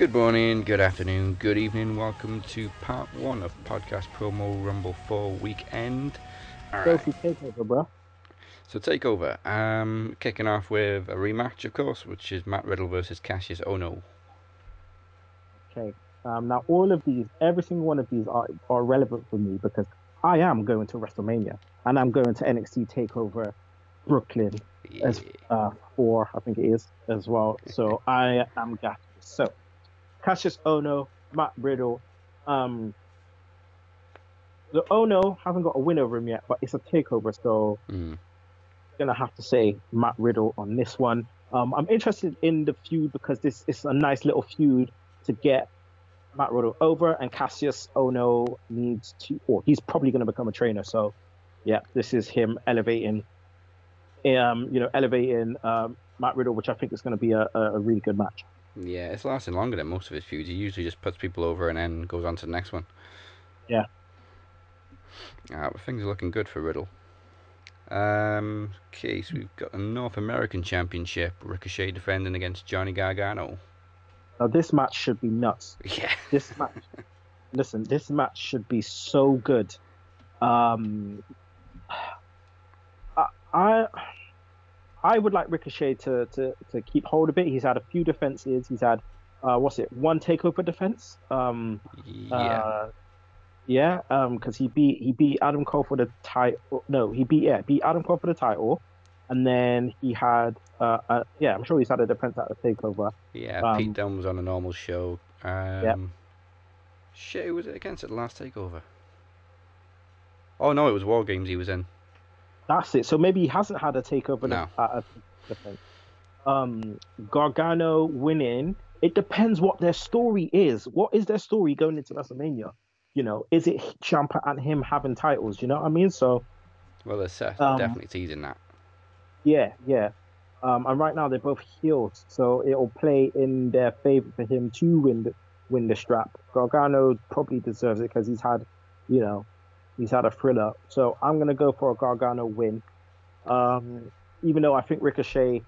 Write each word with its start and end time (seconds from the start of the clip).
Good 0.00 0.14
morning, 0.14 0.62
good 0.62 0.80
afternoon, 0.80 1.34
good 1.34 1.58
evening. 1.58 1.94
Welcome 1.94 2.40
to 2.48 2.70
part 2.80 3.12
one 3.16 3.42
of 3.42 3.52
podcast 3.64 4.06
promo 4.16 4.64
Rumble 4.64 4.94
4 4.94 5.32
weekend. 5.32 6.18
All 6.72 6.78
right. 6.78 6.98
Sophie 6.98 7.12
takeover, 7.22 7.66
bro. 7.66 7.88
So 8.66 8.78
takeover. 8.78 9.36
Um, 9.46 10.16
kicking 10.18 10.46
off 10.46 10.70
with 10.70 11.10
a 11.10 11.16
rematch, 11.16 11.66
of 11.66 11.74
course, 11.74 12.06
which 12.06 12.32
is 12.32 12.46
Matt 12.46 12.64
Riddle 12.64 12.88
versus 12.88 13.20
Kassius 13.20 13.60
Ohno. 13.66 14.00
Okay. 15.70 15.92
Um, 16.24 16.48
now 16.48 16.64
all 16.66 16.92
of 16.92 17.04
these, 17.04 17.26
every 17.42 17.62
single 17.62 17.84
one 17.84 17.98
of 17.98 18.08
these 18.08 18.26
are, 18.26 18.46
are 18.70 18.82
relevant 18.82 19.26
for 19.28 19.36
me 19.36 19.58
because 19.62 19.84
I 20.24 20.38
am 20.38 20.64
going 20.64 20.86
to 20.86 20.96
WrestleMania 20.96 21.58
and 21.84 21.98
I'm 21.98 22.10
going 22.10 22.32
to 22.32 22.44
NXT 22.44 22.90
Takeover 22.90 23.52
Brooklyn 24.06 24.54
as 25.04 25.22
uh, 25.50 25.72
four, 25.94 26.30
I 26.34 26.40
think 26.40 26.56
it 26.56 26.68
is 26.72 26.86
as 27.06 27.28
well. 27.28 27.60
So 27.66 28.00
I 28.06 28.46
am 28.56 28.78
gassed. 28.80 29.02
So 29.20 29.52
Kassius 30.26 30.58
Ohno, 30.66 31.06
Matt 31.32 31.52
Riddle. 31.58 32.02
Um, 32.46 32.94
the 34.72 34.84
Ohno 34.90 35.36
haven't 35.44 35.62
got 35.62 35.74
a 35.76 35.80
win 35.80 35.98
over 35.98 36.16
him 36.18 36.28
yet, 36.28 36.42
but 36.48 36.58
it's 36.62 36.74
a 36.74 36.80
takeover, 36.94 37.32
so 37.42 37.78
Mm. 37.90 38.18
gonna 38.98 39.14
have 39.14 39.34
to 39.34 39.42
say 39.42 39.76
Matt 39.92 40.14
Riddle 40.18 40.54
on 40.58 40.76
this 40.76 40.98
one. 40.98 41.24
Um, 41.52 41.74
I'm 41.74 41.88
interested 41.90 42.34
in 42.42 42.64
the 42.64 42.74
feud 42.88 43.12
because 43.12 43.40
this 43.40 43.64
is 43.68 43.84
a 43.84 43.94
nice 43.94 44.24
little 44.24 44.42
feud 44.42 44.90
to 45.26 45.32
get 45.34 45.68
Matt 46.34 46.52
Riddle 46.52 46.76
over, 46.80 47.12
and 47.20 47.32
Kassius 47.32 47.88
Ohno 47.96 48.56
needs 48.70 49.14
to, 49.22 49.38
or 49.48 49.62
he's 49.66 49.80
probably 49.80 50.12
gonna 50.12 50.26
become 50.26 50.48
a 50.48 50.52
trainer. 50.52 50.84
So, 50.84 51.14
yeah, 51.64 51.80
this 51.94 52.14
is 52.14 52.28
him 52.28 52.58
elevating, 52.66 53.24
um, 54.26 54.68
you 54.72 54.80
know, 54.80 54.90
elevating 54.94 55.56
um, 55.64 55.96
Matt 56.18 56.36
Riddle, 56.36 56.54
which 56.54 56.68
I 56.70 56.74
think 56.74 56.92
is 56.92 57.02
gonna 57.02 57.18
be 57.18 57.32
a, 57.32 57.48
a 57.54 57.60
a 57.74 57.80
really 57.80 58.00
good 58.02 58.18
match. 58.18 58.44
Yeah, 58.76 59.08
it's 59.08 59.24
lasting 59.24 59.54
longer 59.54 59.76
than 59.76 59.88
most 59.88 60.10
of 60.10 60.14
his 60.14 60.24
feuds. 60.24 60.48
He 60.48 60.54
usually 60.54 60.84
just 60.84 61.02
puts 61.02 61.16
people 61.16 61.44
over 61.44 61.68
and 61.68 61.78
then 61.78 62.02
goes 62.02 62.24
on 62.24 62.36
to 62.36 62.46
the 62.46 62.52
next 62.52 62.72
one. 62.72 62.86
Yeah. 63.68 63.86
Uh, 65.52 65.70
but 65.70 65.80
things 65.80 66.02
are 66.02 66.06
looking 66.06 66.30
good 66.30 66.48
for 66.48 66.60
Riddle. 66.60 66.88
Um, 67.90 68.70
okay, 68.88 69.20
so 69.22 69.34
we've 69.34 69.56
got 69.56 69.74
a 69.74 69.78
North 69.78 70.16
American 70.16 70.62
Championship. 70.62 71.34
Ricochet 71.42 71.90
defending 71.90 72.36
against 72.36 72.64
Johnny 72.64 72.92
Gargano. 72.92 73.58
Now 74.38 74.46
this 74.46 74.72
match 74.72 74.94
should 74.94 75.20
be 75.20 75.28
nuts. 75.28 75.76
Yeah. 75.84 76.10
This 76.30 76.56
match, 76.56 76.74
listen, 77.52 77.82
this 77.84 78.08
match 78.08 78.38
should 78.38 78.68
be 78.68 78.80
so 78.82 79.32
good. 79.32 79.74
Um, 80.40 81.24
I, 83.16 83.26
I, 83.52 83.86
I 85.02 85.18
would 85.18 85.32
like 85.32 85.46
Ricochet 85.48 85.94
to, 85.94 86.26
to, 86.32 86.54
to 86.72 86.82
keep 86.82 87.04
hold 87.04 87.28
of 87.28 87.38
it. 87.38 87.46
He's 87.46 87.62
had 87.62 87.76
a 87.76 87.82
few 87.90 88.04
defenses. 88.04 88.68
He's 88.68 88.80
had, 88.82 89.00
uh, 89.42 89.56
what's 89.58 89.78
it, 89.78 89.90
one 89.92 90.20
takeover 90.20 90.64
defense. 90.64 91.16
Um, 91.30 91.80
Yeah. 92.04 92.36
uh, 92.36 92.90
yeah, 93.66 94.00
um, 94.10 94.36
because 94.36 94.56
he 94.56 94.66
beat 94.68 95.00
he 95.00 95.12
beat 95.12 95.38
Adam 95.40 95.64
Cole 95.64 95.84
for 95.84 95.96
the 95.96 96.08
title. 96.24 96.82
No, 96.88 97.12
he 97.12 97.22
beat 97.22 97.44
yeah 97.44 97.60
beat 97.60 97.82
Adam 97.84 98.02
Cole 98.02 98.16
for 98.16 98.26
the 98.26 98.34
title, 98.34 98.82
and 99.28 99.46
then 99.46 99.92
he 100.00 100.12
had 100.12 100.56
uh, 100.80 100.98
uh 101.08 101.22
yeah 101.38 101.54
I'm 101.54 101.62
sure 101.62 101.78
he's 101.78 101.88
had 101.88 102.00
a 102.00 102.06
defense 102.06 102.36
at 102.36 102.48
the 102.48 102.56
takeover. 102.68 103.12
yeah, 103.32 103.60
um, 103.60 103.76
Pete 103.78 103.92
Dunne 103.92 104.16
was 104.16 104.26
on 104.26 104.38
a 104.38 104.42
normal 104.42 104.72
show. 104.72 105.20
Um, 105.44 106.12
Shit, 107.14 107.46
who 107.46 107.54
was 107.54 107.68
it 107.68 107.76
against 107.76 108.02
at 108.02 108.10
the 108.10 108.16
last 108.16 108.40
takeover? 108.40 108.82
Oh 110.58 110.72
no, 110.72 110.88
it 110.88 110.92
was 110.92 111.04
War 111.04 111.24
Games 111.24 111.48
he 111.48 111.56
was 111.56 111.68
in. 111.68 111.86
That's 112.70 112.94
it. 112.94 113.04
So 113.04 113.18
maybe 113.18 113.40
he 113.40 113.46
hasn't 113.48 113.80
had 113.80 113.96
a 113.96 114.02
takeover 114.02 114.48
No. 114.48 114.68
at 114.78 114.90
a 114.98 115.04
defense. 115.48 115.78
Um, 116.46 116.98
Gargano 117.30 118.04
winning. 118.04 118.76
It 119.02 119.14
depends 119.16 119.60
what 119.60 119.80
their 119.80 119.92
story 119.92 120.48
is. 120.52 120.84
What 120.86 121.12
is 121.12 121.26
their 121.26 121.38
story 121.38 121.74
going 121.74 121.98
into 121.98 122.14
WrestleMania? 122.14 122.70
You 123.14 123.22
know, 123.24 123.44
is 123.50 123.66
it 123.66 123.78
Ciampa 124.04 124.40
and 124.44 124.60
him 124.60 124.82
having 124.82 125.16
titles? 125.16 125.60
You 125.60 125.66
know 125.68 125.76
what 125.80 125.84
I 125.86 125.88
mean? 125.88 126.10
So 126.10 126.44
Well, 127.04 127.18
there's 127.18 127.32
Seth 127.32 127.60
Um, 127.60 127.76
definitely 127.76 128.06
teasing 128.06 128.42
that. 128.42 128.56
Yeah, 129.42 129.72
yeah. 129.86 130.10
Um, 130.62 130.86
and 130.86 130.96
right 130.98 131.14
now 131.14 131.26
they're 131.28 131.38
both 131.40 131.60
heels, 131.80 132.24
so 132.28 132.62
it'll 132.64 132.92
play 133.00 133.32
in 133.34 133.70
their 133.72 133.90
favor 133.90 134.30
for 134.36 134.44
him 134.44 134.70
to 134.72 135.00
win 135.00 135.22
the, 135.24 135.34
win 135.70 135.88
the 135.88 135.96
strap. 135.96 136.30
Gargano 136.52 137.18
probably 137.30 137.58
deserves 137.58 138.00
it 138.00 138.04
because 138.04 138.26
he's 138.28 138.42
had, 138.42 138.64
you 139.08 139.20
know, 139.20 139.44
he's 140.00 140.10
had 140.10 140.24
a 140.24 140.30
thriller. 140.30 140.72
So 140.88 141.16
I'm 141.22 141.38
gonna 141.38 141.54
go 141.54 141.72
for 141.72 141.90
a 141.90 141.94
Gargano 141.94 142.46
win. 142.46 142.82
Um, 143.46 144.10
even 144.42 144.62
though 144.62 144.74
I 144.74 144.80
think 144.80 145.02
Ricochet 145.02 145.62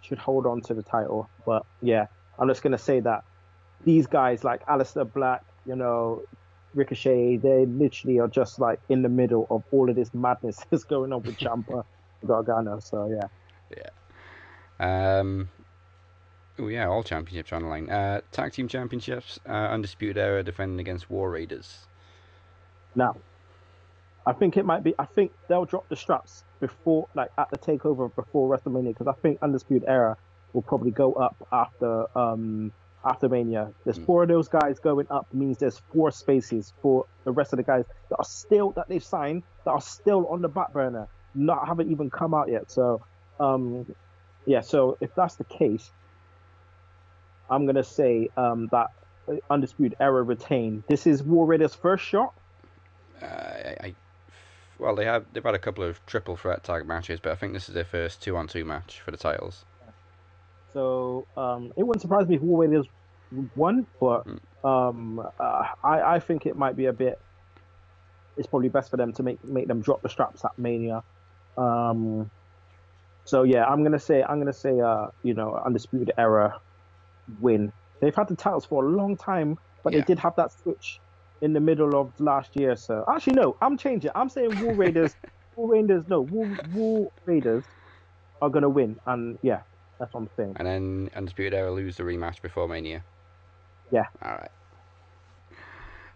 should 0.00 0.18
hold 0.18 0.44
on 0.46 0.60
to 0.62 0.74
the 0.74 0.82
title, 0.82 1.30
but 1.46 1.64
yeah, 1.80 2.06
I'm 2.38 2.48
just 2.48 2.62
gonna 2.62 2.78
say 2.78 3.00
that 3.00 3.24
these 3.84 4.06
guys 4.06 4.42
like 4.42 4.66
Aleister 4.66 5.10
Black, 5.10 5.44
you 5.64 5.76
know, 5.76 6.22
Ricochet, 6.74 7.36
they 7.38 7.64
literally 7.66 8.18
are 8.18 8.28
just 8.28 8.58
like 8.58 8.80
in 8.88 9.02
the 9.02 9.08
middle 9.08 9.46
of 9.50 9.62
all 9.70 9.88
of 9.88 9.94
this 9.94 10.12
madness 10.12 10.58
that's 10.70 10.84
going 10.84 11.12
on 11.12 11.22
with 11.22 11.38
Ciampa, 11.38 11.84
Gargano. 12.26 12.80
So 12.80 13.08
yeah. 13.08 13.28
Yeah. 14.80 15.20
Um, 15.20 15.48
oh 16.58 16.66
yeah, 16.66 16.88
all 16.88 17.04
championships 17.04 17.52
on 17.52 17.62
the 17.62 17.68
line. 17.68 17.88
Uh, 17.88 18.20
tag 18.32 18.52
team 18.52 18.66
championships, 18.66 19.38
uh, 19.48 19.52
Undisputed 19.52 20.18
Era 20.18 20.42
defending 20.42 20.80
against 20.80 21.08
War 21.08 21.30
Raiders. 21.30 21.86
Now, 22.96 23.16
I 24.26 24.32
think 24.32 24.56
it 24.56 24.64
might 24.64 24.82
be. 24.82 24.94
I 24.98 25.04
think 25.04 25.30
they'll 25.48 25.64
drop 25.64 25.88
the 25.88 25.96
straps 25.96 26.42
before, 26.60 27.06
like 27.14 27.30
at 27.38 27.48
the 27.50 27.58
takeover 27.58 28.12
before 28.14 28.48
WrestleMania, 28.54 28.88
because 28.88 29.06
I 29.06 29.12
think 29.20 29.38
Undisputed 29.40 29.88
Era 29.88 30.16
will 30.52 30.62
probably 30.62 30.90
go 30.90 31.12
up 31.12 31.36
after 31.52 32.06
um 32.18 32.72
after 33.04 33.28
Mania. 33.28 33.72
There's 33.84 33.98
Mm. 34.00 34.06
four 34.06 34.22
of 34.24 34.28
those 34.28 34.48
guys 34.48 34.80
going 34.80 35.06
up 35.10 35.32
means 35.32 35.58
there's 35.58 35.78
four 35.92 36.10
spaces 36.10 36.72
for 36.82 37.04
the 37.24 37.30
rest 37.30 37.52
of 37.52 37.58
the 37.58 37.62
guys 37.62 37.84
that 38.10 38.16
are 38.16 38.24
still 38.24 38.72
that 38.72 38.88
they've 38.88 39.04
signed 39.04 39.44
that 39.64 39.70
are 39.70 39.80
still 39.80 40.26
on 40.26 40.42
the 40.42 40.48
back 40.48 40.72
burner, 40.72 41.06
not 41.34 41.68
haven't 41.68 41.90
even 41.92 42.10
come 42.10 42.34
out 42.34 42.48
yet. 42.48 42.68
So, 42.68 43.04
um, 43.38 43.86
yeah. 44.44 44.60
So 44.60 44.96
if 45.00 45.14
that's 45.14 45.36
the 45.36 45.44
case, 45.44 45.88
I'm 47.48 47.64
gonna 47.66 47.84
say 47.84 48.28
um 48.36 48.68
that 48.72 48.88
Undisputed 49.50 49.96
Era 50.00 50.22
retain. 50.24 50.82
This 50.88 51.06
is 51.06 51.22
War 51.22 51.46
Raiders' 51.46 51.74
first 51.76 52.04
shot. 52.04 52.34
Uh, 53.22 53.26
I, 53.26 53.76
I, 53.80 53.94
well, 54.78 54.94
they 54.94 55.04
have 55.04 55.26
they've 55.32 55.44
had 55.44 55.54
a 55.54 55.58
couple 55.58 55.84
of 55.84 56.04
triple 56.06 56.36
threat 56.36 56.64
tag 56.64 56.86
matches, 56.86 57.20
but 57.20 57.32
I 57.32 57.36
think 57.36 57.52
this 57.52 57.68
is 57.68 57.74
their 57.74 57.84
first 57.84 58.22
two 58.22 58.36
on 58.36 58.48
two 58.48 58.64
match 58.64 59.00
for 59.00 59.10
the 59.10 59.16
titles. 59.16 59.64
So 60.72 61.26
um, 61.36 61.72
it 61.76 61.84
wouldn't 61.86 62.02
surprise 62.02 62.26
me 62.26 62.36
if 62.36 62.42
War 62.42 62.62
Raiders 62.62 62.86
won, 63.30 63.86
but 64.00 64.26
um, 64.64 65.20
uh, 65.40 65.62
I, 65.82 66.16
I 66.16 66.20
think 66.20 66.46
it 66.46 66.56
might 66.56 66.76
be 66.76 66.86
a 66.86 66.92
bit. 66.92 67.14
It's 68.36 68.48
probably 68.48 68.68
best 68.68 68.90
for 68.90 68.96
them 68.98 69.12
to 69.14 69.22
make 69.22 69.38
make 69.44 69.68
them 69.68 69.80
drop 69.80 70.02
the 70.02 70.08
straps 70.10 70.44
at 70.44 70.52
Mania. 70.58 71.02
Um, 71.56 72.30
so 73.24 73.44
yeah, 73.44 73.64
I'm 73.64 73.82
gonna 73.82 73.98
say 73.98 74.22
I'm 74.22 74.38
gonna 74.38 74.52
say 74.52 74.78
uh, 74.78 75.06
you 75.22 75.34
know 75.34 75.58
undisputed 75.64 76.12
era 76.18 76.58
win. 77.40 77.72
They've 78.00 78.14
had 78.14 78.28
the 78.28 78.36
titles 78.36 78.66
for 78.66 78.84
a 78.86 78.90
long 78.90 79.16
time, 79.16 79.56
but 79.84 79.92
Yeah. 79.92 80.00
they 80.00 80.04
did 80.04 80.18
have 80.18 80.34
that 80.36 80.52
switch 80.52 81.00
in 81.40 81.52
the 81.52 81.60
middle 81.60 81.98
of 82.00 82.18
last 82.20 82.56
year. 82.56 82.76
So 82.76 83.04
actually, 83.08 83.34
no, 83.34 83.56
I'm 83.60 83.76
changing. 83.76 84.10
I'm 84.14 84.28
saying 84.28 84.60
War 84.62 84.74
Raiders. 84.74 85.14
War 85.56 85.70
Raiders, 85.70 86.04
no, 86.08 86.20
War, 86.20 86.48
War 86.74 87.10
Raiders 87.24 87.64
are 88.42 88.50
gonna 88.50 88.68
win, 88.68 88.98
and 89.06 89.38
yeah, 89.42 89.60
that's 89.98 90.12
what 90.12 90.20
I'm 90.20 90.30
saying. 90.36 90.56
And 90.56 90.66
then 90.66 91.10
Undisputed 91.16 91.54
Era 91.54 91.72
lose 91.72 91.96
the 91.96 92.02
rematch 92.02 92.42
before 92.42 92.68
Mania. 92.68 93.02
Yeah. 93.90 94.04
All 94.22 94.32
right. 94.32 94.50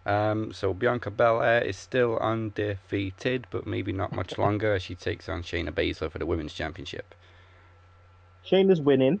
Um, 0.05 0.51
so 0.51 0.73
Bianca 0.73 1.11
Belair 1.11 1.61
is 1.61 1.77
still 1.77 2.17
undefeated, 2.17 3.47
but 3.51 3.67
maybe 3.67 3.91
not 3.91 4.13
much 4.13 4.37
longer 4.39 4.75
as 4.75 4.83
she 4.83 4.95
takes 4.95 5.29
on 5.29 5.43
Shayna 5.43 5.71
Baszler 5.71 6.11
for 6.11 6.19
the 6.19 6.25
women's 6.25 6.53
championship. 6.53 7.13
Shane 8.43 8.71
is 8.71 8.81
winning. 8.81 9.19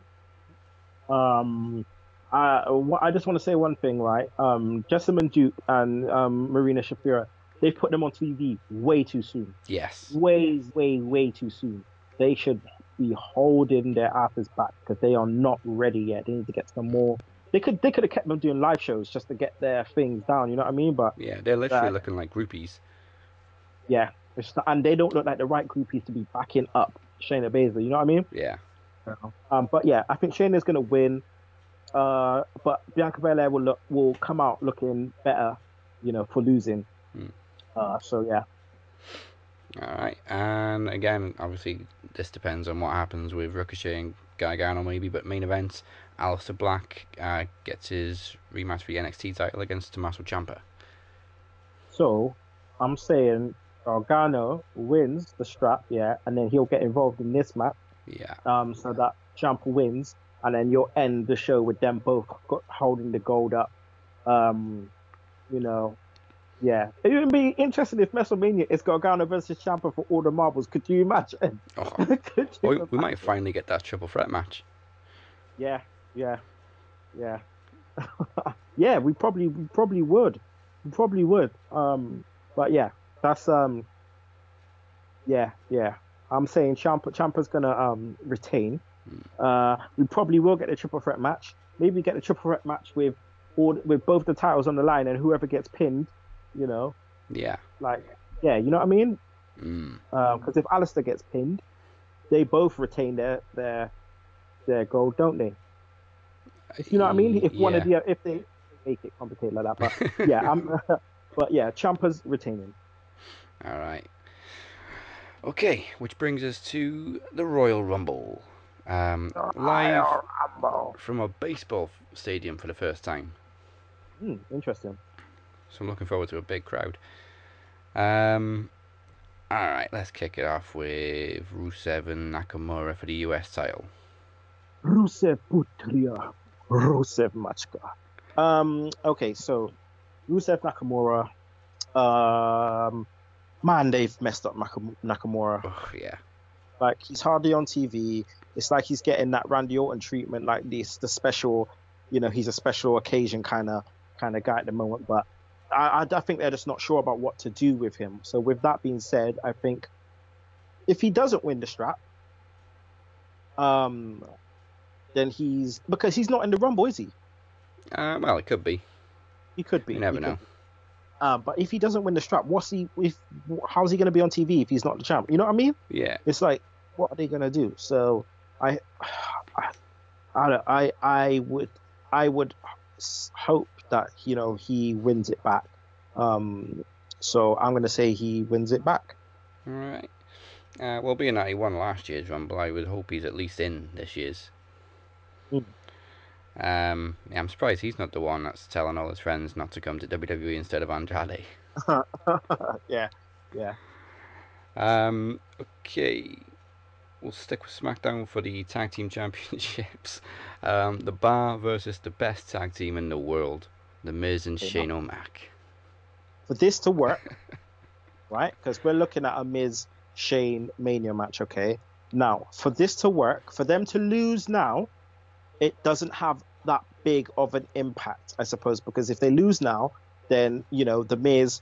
Um, 1.09 1.85
I 2.31 2.63
I 3.01 3.11
just 3.11 3.25
want 3.27 3.37
to 3.37 3.43
say 3.43 3.55
one 3.55 3.75
thing, 3.75 3.99
right? 3.99 4.27
Um, 4.39 4.83
Jessamyn 4.89 5.31
Duke 5.31 5.53
and 5.67 6.09
um, 6.09 6.51
Marina 6.51 6.81
Shafir—they've 6.81 7.75
put 7.75 7.91
them 7.91 8.03
on 8.03 8.11
TV 8.11 8.57
way 8.69 9.03
too 9.03 9.21
soon. 9.21 9.53
Yes. 9.67 10.11
Way, 10.13 10.61
way, 10.73 10.99
way 11.01 11.31
too 11.31 11.49
soon. 11.49 11.83
They 12.19 12.35
should 12.35 12.61
be 12.97 13.15
holding 13.17 13.93
their 13.93 14.15
asses 14.15 14.47
back 14.55 14.69
because 14.79 14.99
they 15.01 15.15
are 15.15 15.25
not 15.27 15.59
ready 15.65 15.99
yet. 16.01 16.23
They 16.25 16.33
need 16.33 16.45
to 16.47 16.53
get 16.53 16.69
some 16.69 16.87
more. 16.87 17.17
They 17.51 17.59
could 17.59 17.81
they 17.81 17.91
could 17.91 18.03
have 18.05 18.11
kept 18.11 18.27
them 18.27 18.39
doing 18.39 18.61
live 18.61 18.81
shows 18.81 19.09
just 19.09 19.27
to 19.27 19.33
get 19.33 19.53
their 19.59 19.83
things 19.83 20.23
down. 20.27 20.49
You 20.49 20.55
know 20.55 20.61
what 20.63 20.69
I 20.69 20.75
mean? 20.75 20.93
But 20.93 21.13
Yeah, 21.17 21.41
they're 21.43 21.57
literally 21.57 21.85
Right. 21.85 21.93
looking 21.93 22.15
like 22.15 22.31
groupies. 22.31 22.79
yeah, 23.89 24.11
not, 24.55 24.63
and 24.67 24.85
they 24.85 24.95
don't 24.95 25.13
look 25.13 25.25
like 25.25 25.37
the 25.37 25.45
right 25.45 25.67
groupies 25.67 26.05
to 26.05 26.11
be 26.13 26.25
backing 26.33 26.67
up 26.73 26.97
Shayna 27.21 27.49
Baszler. 27.49 27.83
You 27.83 27.89
know 27.89 27.97
what 27.97 28.03
I 28.03 28.05
mean? 28.05 28.25
Yeah. 28.31 28.55
Um, 29.49 29.67
but 29.71 29.83
yeah, 29.85 30.03
I 30.07 30.15
think 30.15 30.33
Shayna's 30.33 30.63
gonna 30.63 30.79
win. 30.79 31.21
Uh, 31.93 32.43
but 32.63 32.81
Bianca 32.95 33.21
Belair 33.21 33.49
will 33.49 33.61
look 33.61 33.79
will 33.89 34.13
come 34.15 34.39
out 34.39 34.63
looking 34.63 35.11
better, 35.23 35.57
you 36.01 36.11
know, 36.11 36.25
for 36.25 36.41
losing. 36.41 36.85
Hmm. 37.13 37.27
Uh, 37.75 37.99
so 37.99 38.21
yeah, 38.21 38.43
All 39.81 39.97
right. 39.97 40.17
And 40.27 40.89
again, 40.89 41.33
obviously, 41.39 41.85
this 42.13 42.29
depends 42.29 42.67
on 42.67 42.79
what 42.79 42.93
happens 42.93 43.33
with 43.33 43.53
Ricochet 43.53 43.99
and 43.99 44.13
Gargano 44.37 44.83
maybe, 44.83 45.07
but 45.07 45.25
main 45.25 45.43
event, 45.43 45.83
Aleister 46.19 46.57
Black 46.57 47.05
uh, 47.19 47.45
gets 47.63 47.89
his 47.89 48.35
rematch 48.53 48.81
for 48.81 48.87
the 48.87 48.97
NXT 48.97 49.35
title 49.35 49.61
against 49.61 49.93
Tommaso 49.93 50.23
Ciampa. 50.23 50.59
So 51.91 52.35
I'm 52.79 52.97
saying 52.97 53.53
Gargano 53.85 54.63
wins 54.75 55.33
the 55.37 55.45
strap, 55.45 55.85
yeah, 55.89 56.17
and 56.25 56.37
then 56.37 56.49
he'll 56.49 56.65
get 56.65 56.81
involved 56.81 57.19
in 57.19 57.31
this 57.31 57.55
match. 57.55 57.75
Yeah. 58.07 58.33
Um, 58.45 58.73
so 58.73 58.93
that 58.93 59.15
Ciampa 59.37 59.67
wins, 59.67 60.15
and 60.43 60.55
then 60.55 60.71
you'll 60.71 60.91
end 60.95 61.27
the 61.27 61.35
show 61.35 61.61
with 61.61 61.79
them 61.79 61.99
both 61.99 62.25
holding 62.67 63.11
the 63.11 63.19
gold 63.19 63.53
up. 63.53 63.71
Um, 64.25 64.89
you 65.51 65.59
know, 65.59 65.97
yeah, 66.61 66.89
it 67.03 67.09
would 67.09 67.31
be 67.31 67.49
interesting 67.49 67.99
if 67.99 68.11
WrestleMania 68.11 68.67
is 68.69 68.81
Gargano 68.81 69.25
versus 69.25 69.57
Ciampa 69.57 69.93
for 69.93 70.05
all 70.09 70.21
the 70.21 70.31
marbles. 70.31 70.67
Could 70.67 70.87
you 70.87 71.01
imagine? 71.01 71.59
Oh, 71.77 71.83
Could 72.35 72.49
you 72.61 72.69
we, 72.69 72.77
we 72.91 72.97
might 72.97 73.17
finally 73.17 73.51
get 73.51 73.67
that 73.67 73.83
triple 73.83 74.07
threat 74.07 74.29
match. 74.29 74.63
Yeah, 75.57 75.81
yeah, 76.13 76.37
yeah, 77.17 77.39
yeah. 78.77 78.99
We 78.99 79.13
probably, 79.13 79.47
we 79.47 79.65
probably 79.73 80.01
would, 80.03 80.39
we 80.85 80.91
probably 80.91 81.23
would. 81.23 81.51
Um, 81.71 82.23
but 82.55 82.71
yeah, 82.71 82.91
that's 83.23 83.49
um, 83.49 83.85
yeah, 85.25 85.51
yeah. 85.69 85.95
I'm 86.29 86.47
saying 86.47 86.75
Ciampa, 86.75 87.11
Ciampa's 87.11 87.47
gonna 87.47 87.71
um 87.71 88.17
retain. 88.23 88.79
Uh, 89.39 89.77
we 89.97 90.05
probably 90.07 90.39
will 90.39 90.55
get 90.55 90.69
the 90.69 90.75
triple 90.75 90.99
threat 90.99 91.19
match. 91.19 91.55
Maybe 91.79 92.01
get 92.01 92.15
the 92.15 92.21
triple 92.21 92.43
threat 92.43 92.65
match 92.65 92.91
with 92.95 93.15
all 93.57 93.79
with 93.85 94.05
both 94.05 94.25
the 94.25 94.33
titles 94.33 94.67
on 94.67 94.75
the 94.75 94.83
line, 94.83 95.07
and 95.07 95.17
whoever 95.17 95.47
gets 95.47 95.67
pinned, 95.67 96.07
you 96.57 96.67
know, 96.67 96.93
Yeah. 97.29 97.57
like 97.79 98.05
yeah, 98.41 98.57
you 98.57 98.71
know 98.71 98.77
what 98.77 98.83
I 98.85 98.89
mean? 98.89 99.17
Mm. 99.61 99.99
Because 100.09 100.57
if 100.57 100.65
Aleister 100.65 101.03
gets 101.03 101.21
pinned, 101.21 101.61
they 102.29 102.43
both 102.43 102.79
retain 102.79 103.15
their 103.15 103.41
their 103.55 103.91
their 104.67 104.85
gold, 104.85 105.17
don't 105.17 105.37
they? 105.37 105.53
You 106.89 106.97
know 106.97 107.05
what 107.05 107.11
I 107.11 107.13
mean? 107.13 107.41
If 107.43 107.53
one 107.53 107.75
of 107.75 107.83
the 107.83 108.01
if 108.07 108.21
they 108.23 108.43
make 108.85 108.99
it 109.03 109.13
complicated 109.19 109.53
like 109.53 109.65
that, 109.65 109.77
but 110.17 110.27
yeah, 110.27 110.49
I'm. 110.49 110.79
but 111.35 111.51
yeah, 111.51 111.71
Ciampa's 111.71 112.21
retaining. 112.25 112.73
All 113.65 113.77
right. 113.77 114.05
Okay, 115.43 115.87
which 115.97 116.17
brings 116.17 116.43
us 116.43 116.59
to 116.69 117.19
the 117.33 117.45
Royal 117.45 117.83
Rumble. 117.83 118.43
Um, 118.87 119.31
live 119.55 120.05
from 120.97 121.19
a 121.19 121.27
baseball 121.27 121.89
stadium 122.13 122.57
for 122.57 122.67
the 122.67 122.73
first 122.73 123.03
time. 123.03 123.33
Hmm, 124.19 124.35
interesting. 124.51 124.97
So 125.69 125.77
I'm 125.81 125.87
looking 125.89 126.07
forward 126.07 126.29
to 126.29 126.37
a 126.37 126.41
big 126.41 126.65
crowd. 126.65 126.97
Um, 127.95 128.69
all 129.49 129.57
right, 129.57 129.89
let's 129.91 130.11
kick 130.11 130.37
it 130.37 130.45
off 130.45 130.75
with 130.75 131.43
Rusev 131.53 132.07
and 132.07 132.33
Nakamura 132.33 132.95
for 132.95 133.05
the 133.05 133.13
US 133.25 133.53
title. 133.53 133.85
Rusev 134.83 135.39
Putria, 135.51 136.33
Rusev 136.69 137.31
Machka. 137.33 137.91
Um. 138.37 138.89
Okay, 139.05 139.33
so 139.33 139.71
Rusev 140.29 140.61
Nakamura. 140.61 141.29
Um. 141.95 143.05
Man, 143.63 143.91
they've 143.91 144.19
messed 144.21 144.45
up 144.45 144.55
Nakam- 144.55 144.95
Nakamura. 145.03 145.61
Oh 145.63 145.89
yeah, 145.95 146.15
Like 146.79 146.97
he's 147.03 147.21
hardly 147.21 147.53
on 147.53 147.65
TV. 147.65 148.25
It's 148.55 148.71
like 148.71 148.85
he's 148.85 149.01
getting 149.01 149.31
that 149.31 149.49
Randy 149.49 149.77
Orton 149.77 149.99
treatment, 149.99 150.45
like 150.45 150.69
this 150.69 150.97
the 150.97 151.07
special, 151.07 151.69
you 152.09 152.19
know, 152.19 152.29
he's 152.29 152.47
a 152.47 152.51
special 152.51 152.97
occasion 152.97 153.43
kind 153.43 153.69
of 153.69 153.83
kind 154.19 154.35
of 154.35 154.43
guy 154.43 154.59
at 154.59 154.65
the 154.65 154.71
moment. 154.71 155.07
But 155.07 155.25
I, 155.71 156.03
I, 156.03 156.07
I 156.11 156.19
think 156.19 156.39
they're 156.39 156.51
just 156.51 156.67
not 156.67 156.81
sure 156.81 156.99
about 156.99 157.19
what 157.19 157.39
to 157.39 157.49
do 157.49 157.75
with 157.75 157.95
him. 157.95 158.19
So 158.23 158.39
with 158.39 158.61
that 158.63 158.81
being 158.81 158.99
said, 158.99 159.39
I 159.43 159.53
think 159.53 159.87
if 160.87 161.01
he 161.01 161.09
doesn't 161.09 161.43
win 161.43 161.59
the 161.59 161.67
strap, 161.67 161.99
um, 163.57 164.23
then 165.13 165.29
he's 165.29 165.79
because 165.89 166.15
he's 166.15 166.29
not 166.29 166.43
in 166.43 166.51
the 166.51 166.57
Rumble, 166.57 166.85
is 166.85 166.97
he? 166.97 167.09
uh, 167.93 168.19
well 168.21 168.37
it 168.37 168.45
could 168.45 168.63
be. 168.63 168.81
He 169.55 169.63
could 169.63 169.85
be. 169.85 169.95
You 169.95 169.99
never 169.99 170.17
he 170.17 170.25
know. 170.25 170.37
Um, 171.19 171.41
but 171.41 171.59
if 171.59 171.69
he 171.69 171.77
doesn't 171.77 172.03
win 172.03 172.15
the 172.15 172.21
strap, 172.21 172.45
what's 172.45 172.69
he? 172.69 172.89
If 172.97 173.15
how's 173.69 173.91
he 173.91 173.97
going 173.97 174.07
to 174.07 174.11
be 174.11 174.21
on 174.21 174.29
TV 174.29 174.61
if 174.61 174.69
he's 174.69 174.83
not 174.83 174.97
the 174.97 175.03
champ? 175.03 175.29
You 175.29 175.37
know 175.37 175.43
what 175.45 175.53
I 175.53 175.55
mean? 175.55 175.75
Yeah, 175.89 176.17
it's 176.25 176.41
like 176.41 176.61
what 176.95 177.11
are 177.11 177.15
they 177.15 177.27
gonna 177.27 177.49
do 177.49 177.73
so 177.77 178.25
i 178.61 178.79
i 180.35 180.59
i, 180.67 180.91
I, 181.01 181.39
would 181.39 181.69
i 182.11 182.27
would 182.27 182.53
hope 183.33 183.67
that 183.89 184.09
you 184.25 184.35
know 184.35 184.55
he 184.55 184.93
wins 184.93 185.29
it 185.29 185.41
back 185.43 185.65
um 186.15 186.85
so 187.19 187.57
i'm 187.57 187.73
gonna 187.73 187.89
say 187.89 188.13
he 188.13 188.43
wins 188.43 188.71
it 188.71 188.85
back 188.85 189.15
all 189.67 189.73
right. 189.73 190.09
Uh, 190.79 190.99
well, 191.03 191.15
being 191.15 191.35
that 191.35 191.47
he 191.47 191.53
won 191.53 191.77
last 191.77 192.09
year's 192.09 192.29
Rumble, 192.29 192.59
I 192.59 192.71
would 192.71 192.87
hope 192.87 193.11
he's 193.11 193.25
at 193.25 193.35
least 193.35 193.59
in 193.59 193.89
this 193.93 194.15
year's. 194.15 194.49
Mm. 195.51 195.65
Um, 196.59 197.17
yeah, 197.29 197.39
I'm 197.39 197.49
surprised 197.49 197.81
he's 197.81 197.99
not 197.99 198.11
the 198.11 198.21
one 198.21 198.43
that's 198.43 198.67
telling 198.67 198.97
all 198.97 199.09
his 199.09 199.19
friends 199.19 199.55
not 199.55 199.71
to 199.71 199.81
come 199.81 199.99
to 199.99 200.07
WWE 200.07 200.55
instead 200.55 200.81
of 200.81 200.89
Andrade. 200.89 201.45
yeah 202.89 203.07
yeah 203.53 203.75
Um, 204.75 205.39
okay, 205.61 206.37
we'll 207.21 207.31
stick 207.31 207.63
with 207.63 207.71
SmackDown 207.71 208.27
for 208.27 208.41
the 208.41 208.63
tag 208.63 208.91
team 208.91 209.09
championships. 209.17 210.21
Um, 210.63 210.99
the 210.99 211.11
Bar 211.11 211.57
versus 211.57 211.99
the 211.99 212.09
best 212.11 212.49
tag 212.49 212.73
team 212.73 212.97
in 212.97 213.09
the 213.09 213.17
world, 213.17 213.67
The 214.03 214.11
Miz 214.13 214.47
and 214.47 214.59
Shane 214.59 214.91
O'Mac. 214.91 215.49
for 216.47 216.53
this 216.55 216.79
to 216.79 216.91
work 216.91 217.35
right 218.29 218.53
because 218.59 218.83
we're 218.83 218.93
looking 218.93 219.25
at 219.25 219.37
a 219.37 219.43
Miz 219.43 219.87
Shane 220.15 220.69
Mania 220.77 221.13
match 221.13 221.41
okay 221.41 221.77
now 222.11 222.47
for 222.53 222.69
this 222.69 222.95
to 222.95 223.09
work 223.09 223.53
for 223.53 223.63
them 223.63 223.85
to 223.85 223.99
lose 223.99 224.49
now 224.49 224.87
it 225.59 225.81
doesn't 225.83 226.13
have 226.13 226.43
that 226.65 226.83
big 227.03 227.29
of 227.37 227.53
an 227.55 227.67
impact 227.75 228.35
I 228.39 228.43
suppose 228.43 228.79
because 228.79 229.09
if 229.09 229.19
they 229.19 229.29
lose 229.29 229.61
now 229.61 229.91
then 230.27 230.63
you 230.71 230.83
know 230.85 231.03
the 231.03 231.15
Miz 231.17 231.61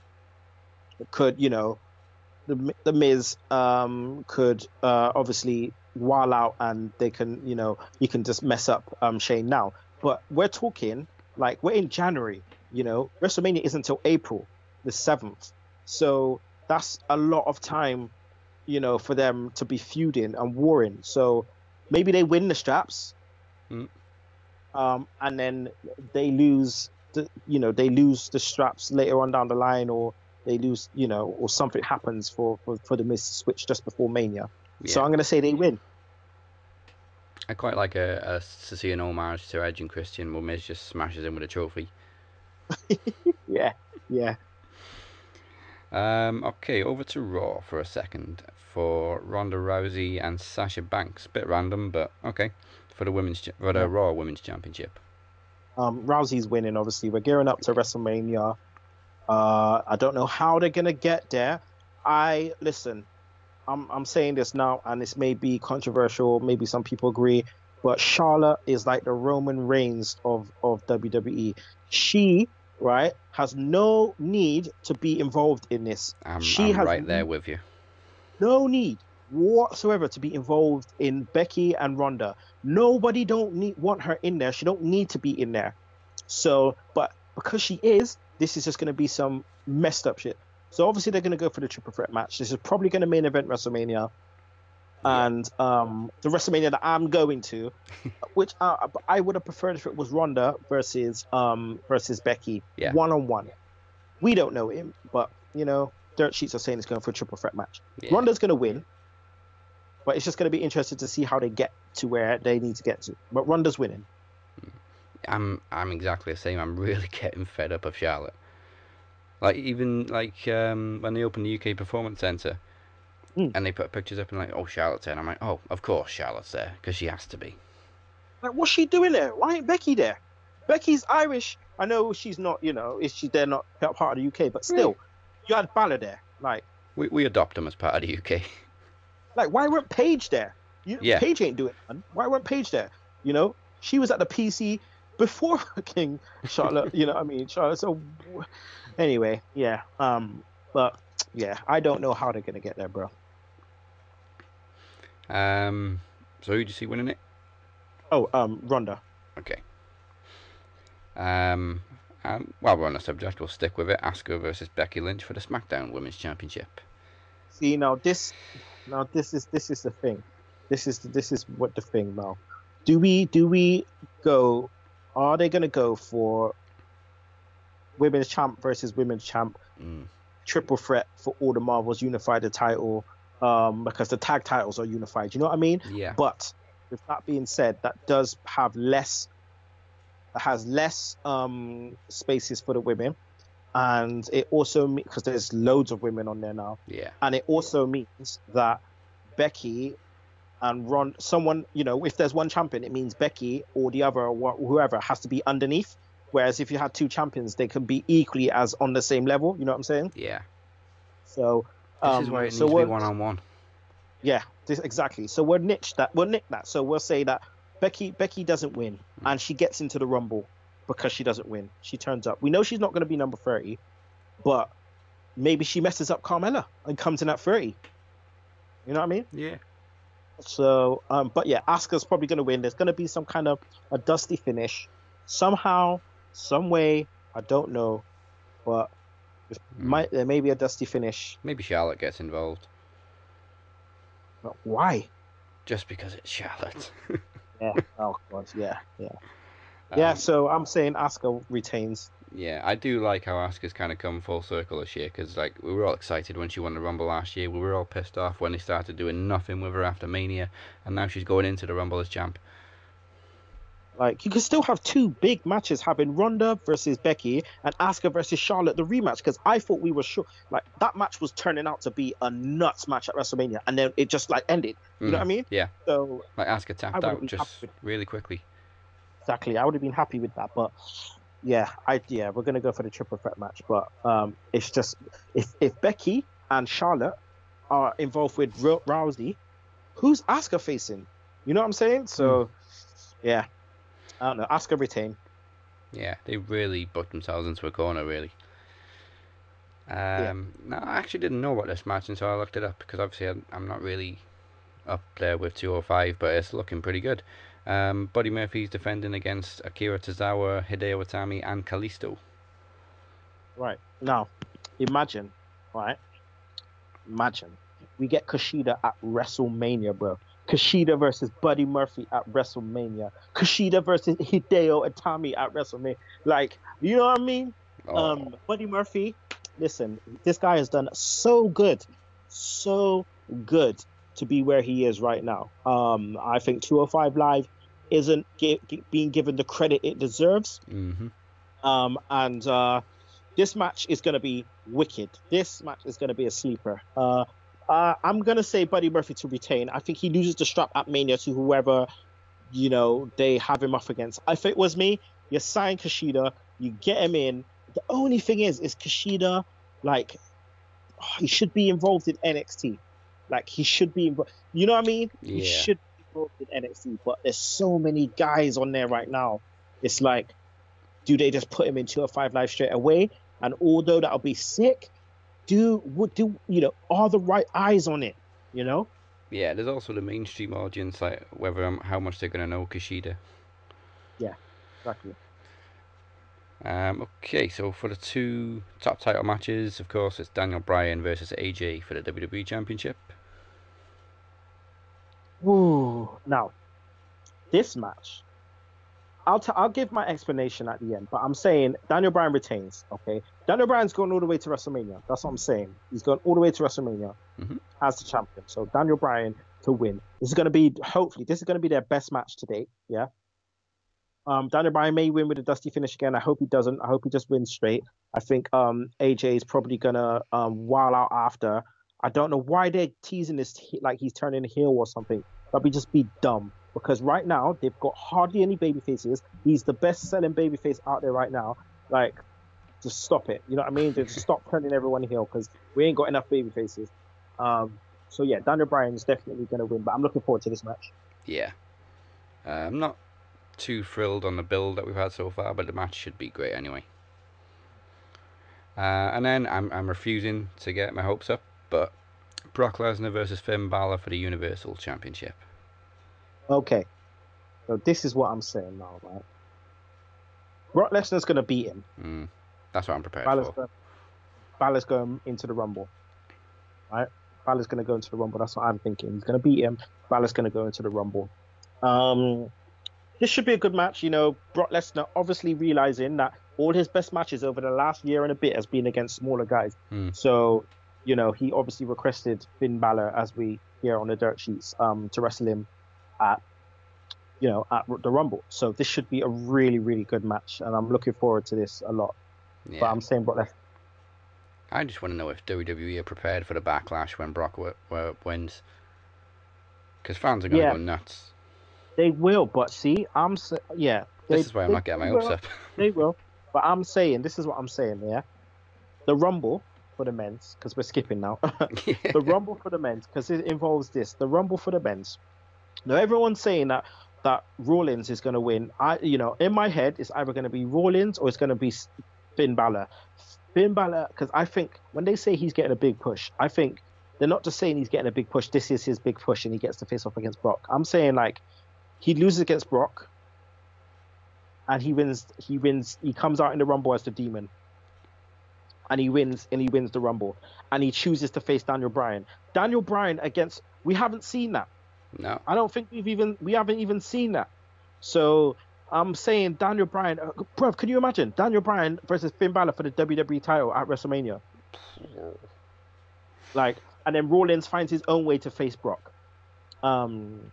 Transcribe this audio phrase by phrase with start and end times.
[1.10, 1.78] could you know
[2.46, 8.08] the the Miz um could uh obviously while out and they can you know you
[8.08, 9.72] can just mess up um Shane now.
[10.02, 11.06] But we're talking
[11.36, 12.42] like we're in January
[12.72, 14.46] you know WrestleMania isn't until April
[14.84, 15.52] the 7th
[15.84, 18.10] so that's a lot of time
[18.66, 20.98] you know for them to be feuding and warring.
[21.02, 21.46] So
[21.90, 23.14] maybe they win the straps.
[23.70, 23.88] Mm.
[24.74, 25.68] um and then
[26.12, 30.12] they lose the you know they lose the straps later on down the line or
[30.46, 33.84] they lose you know or something happens for for, for the Miz to switch just
[33.84, 34.48] before Mania
[34.82, 35.78] Yeah, so I'm gonna say they win
[37.48, 40.64] I quite like a, a to see an homage to Edge and Christian where Miz
[40.64, 41.88] just smashes him with a trophy.
[43.48, 43.72] yeah
[44.08, 44.36] yeah
[45.92, 48.42] Um, okay, over to Raw for a second
[48.72, 51.26] for Ronda Rousey and Sasha Banks.
[51.26, 52.52] Bit random, but okay.
[52.94, 53.86] For the women's for the Yeah.
[53.86, 55.00] Raw Women's Championship.
[55.76, 57.10] Um, Rousey's winning, obviously.
[57.10, 58.56] We're gearing up to WrestleMania.
[59.30, 61.60] Uh, I don't know how they're gonna get there.
[62.04, 63.04] I listen.
[63.68, 66.40] I'm I'm saying this now, and this may be controversial.
[66.40, 67.44] Maybe some people agree,
[67.84, 71.56] but Charlotte is like the Roman Reigns of of WWE.
[71.90, 72.48] She
[72.80, 76.14] right has no need to be involved in this.
[76.24, 77.58] I'm, She I'm has right there with you.
[78.40, 78.98] no need
[79.30, 82.34] whatsoever to be involved in Becky and Ronda.
[82.64, 84.50] Nobody don't need want her in there.
[84.50, 85.76] She don't need to be in there.
[86.26, 90.36] So, but because she is, this is just going to be some messed up shit.
[90.70, 92.38] So obviously they're going to go for the triple threat match.
[92.38, 94.10] This is probably going to main event WrestleMania,
[95.04, 97.70] and um, the WrestleMania that I'm going to,
[98.34, 103.12] which uh, I would have preferred if it was Ronda versus um versus Becky, one
[103.12, 103.50] on one.
[104.20, 107.14] We don't know him, but you know, dirt sheets are saying it's going for a
[107.14, 107.80] triple threat match.
[108.00, 108.10] Yeah.
[108.12, 108.84] Ronda's going to win,
[110.06, 112.58] but it's just going to be interesting to see how they get to where they
[112.58, 113.16] need to get to.
[113.32, 114.06] But Ronda's winning.
[115.28, 116.58] I'm I'm exactly the same.
[116.58, 118.34] I'm really getting fed up of Charlotte.
[119.40, 122.58] Like even like um, when they opened the UK Performance Centre,
[123.36, 123.52] Mm.
[123.54, 125.12] and they put pictures up and like, oh Charlotte's there.
[125.12, 127.54] And I'm like, oh, of course Charlotte's there because she has to be.
[128.42, 129.32] Like, what's she doing there?
[129.36, 130.18] Why ain't Becky there?
[130.66, 131.56] Becky's Irish.
[131.78, 134.64] I know she's not, you know, is she they're not part of the UK, but
[134.64, 134.96] still,
[135.48, 136.20] you had Balor there.
[136.40, 136.64] Like,
[136.96, 138.42] We we adopt them as part of the UK.
[139.36, 140.54] like why weren't Paige there?
[140.84, 141.20] You, Yeah.
[141.20, 141.76] Paige ain't doing it.
[141.92, 142.02] man.
[142.14, 142.90] Why weren't Paige there?
[143.22, 144.80] You know, she was at the PC
[145.20, 146.94] before King Charlotte.
[146.94, 147.78] you know, what I mean, Charlotte.
[147.78, 148.00] So
[148.98, 149.82] anyway, yeah.
[150.00, 150.98] Um, but
[151.34, 153.10] yeah, I don't know how they're gonna get there, bro.
[155.28, 156.00] Um,
[156.40, 157.18] so who do you see winning it?
[158.10, 159.00] Oh, um, Ronda.
[159.38, 159.60] Okay.
[161.14, 161.82] Um,
[162.24, 164.00] um, while we're on the subject, we'll stick with it.
[164.02, 166.80] Asuka versus Becky Lynch for the SmackDown Women's Championship.
[167.50, 168.32] See now this,
[168.86, 170.22] now this is this is the thing,
[170.70, 172.38] this is this is what the thing now.
[172.86, 173.84] Do we do we
[174.24, 174.70] go?
[175.14, 176.54] Are they gonna go for
[177.98, 180.08] women's champ versus women's champ Mm.
[180.46, 183.04] triple threat for all the Marvels unify the title?
[183.42, 185.34] Um, because the tag titles are unified.
[185.34, 185.80] You know what I mean?
[185.90, 186.12] Yeah.
[186.14, 186.52] But
[186.90, 189.28] with that being said, that does have less
[190.36, 193.16] has less um spaces for the women,
[193.74, 197.10] and it also because there's loads of women on there now Yeah.
[197.22, 198.80] and it also means that
[199.36, 199.96] Becky
[200.62, 204.20] and run someone, you know, if there's one champion, it means Becky or the other
[204.20, 205.96] or whoever has to be underneath.
[206.32, 209.56] Whereas if you had two champions, they can be equally as on the same level.
[209.58, 210.12] You know what I'm saying?
[210.14, 210.42] Yeah.
[211.24, 211.66] So
[212.02, 213.40] This um, is why it needs to be one on one.
[214.22, 215.26] yeah, this, exactly.
[215.26, 216.14] So we'll niche that.
[216.14, 216.66] We'll nick that.
[216.68, 217.42] So we'll say that
[217.80, 220.46] Becky Becky doesn't win, and she gets into the Rumble
[220.86, 221.70] because she doesn't win.
[221.82, 222.42] She turns up.
[222.42, 223.78] We know she's not going to be number thirty,
[224.44, 224.70] but
[225.36, 227.74] maybe she messes up Carmella and comes in at thirty.
[228.86, 229.24] You know what I mean?
[229.32, 229.56] Yeah.
[230.46, 232.62] So, um, but yeah, Asuka's probably going to win.
[232.62, 233.58] There's going to be some kind of
[233.90, 234.88] a dusty finish,
[235.26, 236.00] somehow,
[236.32, 237.08] some way.
[237.34, 238.04] I don't know,
[238.64, 238.88] but
[239.76, 239.84] Mm.
[239.84, 241.38] might there may be a dusty finish.
[241.42, 242.66] Maybe Charlotte gets involved
[244.42, 245.08] But why?
[245.66, 246.92] just because it's Charlotte.
[247.60, 247.72] Yeah.
[247.98, 248.46] oh god.
[248.54, 248.78] Yeah.
[248.98, 249.08] Yeah.
[249.96, 250.10] yeah.
[250.10, 252.10] Um, So I'm saying Asuka retains.
[252.32, 255.54] Yeah, I do like how Asuka's kind of come full circle this year because like
[255.62, 257.50] we were all excited when she won the Rumble last year.
[257.50, 260.48] We were all pissed off when they started doing nothing with her after Mania,
[260.84, 262.38] and now she's going into the Rumble as champ.
[263.98, 268.38] Like you could still have two big matches having Ronda versus Becky and Asuka versus
[268.38, 271.82] Charlotte the rematch because I thought we were sure like that match was turning out
[271.82, 274.76] to be a nuts match at WrestleMania and then it just like ended.
[275.00, 275.42] You know what I mean?
[275.42, 278.40] Mm, Yeah, So like Asuka tapped out just really quickly.
[279.20, 280.70] exactly, I would have been happy with that, but
[281.42, 284.96] yeah, I yeah we're gonna go for the triple threat match, but um it's just
[285.34, 287.14] if if Becky and Charlotte
[287.70, 289.36] are involved with Ro- Rousey,
[289.94, 291.06] who's Asuka facing?
[291.46, 292.06] You know what I'm saying?
[292.08, 292.50] So
[293.22, 293.44] yeah,
[294.20, 294.46] I don't know.
[294.50, 295.16] Asuka retain.
[295.92, 298.30] Yeah, they really booked themselves into a corner, really.
[299.88, 303.00] Um, no, I actually didn't know about this match until I looked it up because
[303.00, 304.18] obviously I'm, I'm not really
[304.86, 307.22] up there with 205, but it's looking pretty good.
[307.70, 312.16] Um, Buddy Murphy's defending against Akira Tozawa, Hideo Itami, and Kalisto.
[313.56, 313.78] Right.
[314.00, 314.28] Now,
[314.80, 315.30] imagine,
[315.72, 315.96] right?
[317.08, 317.56] Imagine
[318.00, 320.18] we get Kushida at WrestleMania, bro.
[320.48, 323.12] Kushida versus Buddy Murphy at WrestleMania.
[323.36, 325.96] Kushida versus Hideo Itami at WrestleMania.
[326.24, 327.54] Like, you know what I mean?
[327.86, 329.14] Oh, Um, Buddy Murphy,
[329.58, 331.84] listen, this guy has done so good,
[332.28, 333.06] so
[333.44, 333.84] good
[334.16, 335.50] to be where he is right now.
[335.64, 337.48] Um, I think 205 Live
[337.90, 338.26] isn't
[338.90, 340.60] being given the credit it deserves.
[340.68, 341.08] hmm
[341.62, 342.80] Um, and uh,
[343.36, 345.10] this match is going to be wicked.
[345.30, 346.80] This match is going to be a sleeper.
[346.96, 347.24] Uh,
[347.68, 349.68] uh, I'm going to say Buddy Murphy to retain.
[349.68, 351.86] I think he loses the strap at Mania to whoever,
[352.50, 354.20] you know, they have him up against.
[354.28, 357.44] If it was me, you sign Kushida, you get him in.
[357.74, 359.44] The only thing is, is Kushida,
[359.84, 360.16] like,
[361.00, 362.80] oh, he should be involved in NXT.
[363.28, 364.32] Like, he should be involved.
[364.52, 365.08] You know what I mean?
[365.20, 365.44] He Yeah.
[365.44, 366.98] should be involved in NXT.
[367.04, 369.40] But there's so many guys on there right now.
[369.82, 370.34] It's like,
[371.04, 373.10] do they just put him in two or five live straight away?
[373.40, 374.88] And although that'll be sick,
[375.46, 376.74] do what do you know?
[376.90, 378.16] Are the right eyes on it?
[378.52, 378.86] You know?
[379.30, 383.16] Yeah, there's also the mainstream audience, like whether um, how much they're gonna know Kushida.
[384.18, 384.34] Yeah,
[384.80, 385.14] exactly.
[386.64, 391.32] Um, okay, so for the two top title matches, of course, it's Daniel Bryan versus
[391.38, 392.96] AJ for the WWE Championship.
[395.42, 396.18] Woo.
[396.26, 396.52] Now,
[397.52, 398.22] this match,
[399.26, 402.84] I'll t- I'll give my explanation at the end, but I'm saying Daniel Bryan retains.
[402.92, 405.02] Okay, Daniel Bryan's going all the way to WrestleMania.
[405.08, 405.74] That's what I'm saying.
[405.90, 407.58] He's going all the way to WrestleMania Mhm.
[407.82, 408.44] as the champion.
[408.48, 410.00] So Daniel Bryan to win.
[410.20, 412.46] This is going to be hopefully this is going to be their best match to
[412.46, 412.68] date.
[412.88, 413.06] Yeah.
[414.26, 416.14] Um, Daniel Bryan may win with a dusty finish again.
[416.14, 416.80] I hope he doesn't.
[416.82, 417.82] I hope he just wins straight.
[418.14, 421.62] I think um, AJ is probably gonna um, while out after.
[422.02, 425.22] I don't know why they're teasing this like he's turning heel or something.
[425.52, 429.22] That'd be just be dumb because right now they've got hardly any baby faces.
[429.44, 431.56] He's the best selling baby face out there right now.
[431.90, 432.14] Like,
[432.82, 433.42] just stop it.
[433.48, 433.94] You know what I mean?
[433.94, 436.88] Just stop turning everyone heel because we ain't got enough baby faces.
[437.38, 437.78] Um,
[438.08, 440.92] so yeah, Daniel Bryan's definitely going to win, but I'm looking forward to this match.
[441.26, 441.50] Yeah,
[442.46, 442.96] uh, I'm not
[443.56, 446.28] too thrilled on the build that we've had so far, but the match should be
[446.28, 446.84] great anyway.
[448.76, 451.92] Uh, and then I'm I'm refusing to get my hopes up, but
[452.52, 455.34] Brock Lesnar versus Finn Balor for the Universal Championship.
[456.48, 456.84] Okay,
[457.66, 459.22] so this is what I'm saying now, right?
[460.72, 461.84] Brock Lesnar's going to beat him.
[462.02, 462.28] Mm,
[462.72, 463.52] that's what I'm prepared Balor's for.
[463.52, 463.68] Going,
[464.58, 465.88] Balor's going into the Rumble,
[466.92, 467.08] right?
[467.46, 468.38] Balor's going to go into the Rumble.
[468.38, 469.14] That's what I'm thinking.
[469.14, 469.78] He's going to beat him.
[470.08, 471.30] Balor's going to go into the Rumble.
[471.82, 472.50] Um,
[473.20, 474.02] this should be a good match.
[474.02, 478.22] You know, Brock Lesnar obviously realizing that all his best matches over the last year
[478.22, 479.76] and a bit has been against smaller guys.
[479.88, 480.10] Hmm.
[480.12, 480.64] So,
[481.04, 485.08] you know, he obviously requested Finn Balor, as we hear on the dirt sheets, um,
[485.12, 485.66] to wrestle him
[486.20, 486.40] at,
[487.40, 488.44] you know, at the Rumble.
[488.48, 491.82] So this should be a really, really good match, and I'm looking forward to this
[491.86, 492.14] a lot.
[492.68, 492.80] Yeah.
[492.80, 493.48] But I'm saying Brock Lesnar.
[494.72, 497.74] I just want to know if WWE are prepared for the backlash when Brock w-
[497.88, 498.62] w- wins.
[500.02, 500.72] Because fans are going to Yeah.
[500.72, 501.32] go nuts.
[501.96, 504.04] They will, but see, I'm sa- yeah.
[504.28, 505.44] They, This is why I'm not getting my hopes up.
[505.76, 506.16] They will,
[506.52, 508.00] but I'm saying this is what I'm saying.
[508.06, 508.22] Yeah,
[509.06, 509.62] the Rumble
[510.00, 511.38] for the men's because we're skipping now.
[511.42, 514.14] the Rumble for the men's because it involves this.
[514.14, 515.18] The Rumble for the men's.
[515.84, 516.86] Now everyone's saying that
[517.22, 518.70] that Rollins is going to win.
[518.80, 521.50] I, you know, in my head, it's either going to be Rollins or it's going
[521.50, 521.70] to be
[522.34, 522.88] Finn Balor.
[523.52, 526.80] Finn Balor, because I think when they say he's getting a big push, I think
[527.18, 528.48] they're not just saying he's getting a big push.
[528.48, 530.66] This is his big push, and he gets to face off against Brock.
[530.70, 531.42] I'm saying like
[531.98, 533.10] he loses against Brock,
[534.66, 535.26] and he wins.
[535.36, 535.98] He wins.
[536.02, 537.50] He comes out in the Rumble as the Demon,
[538.90, 539.48] and he wins.
[539.50, 540.36] And he wins the Rumble,
[540.70, 542.26] and he chooses to face Daniel Bryan.
[542.52, 543.62] Daniel Bryan against.
[543.84, 544.68] We haven't seen that.
[545.18, 545.40] no.
[545.46, 547.48] I don't think we've even we haven't even seen that.
[548.00, 548.56] So
[548.90, 552.82] I'm saying Daniel Bryan, uh, bruv, can you imagine Daniel Bryan versus Finn Balor for
[552.82, 554.40] the WWE title at WrestleMania?
[556.54, 556.76] Like,
[557.06, 559.12] and then Rollins finds his own way to face Brock.
[559.82, 560.50] Um,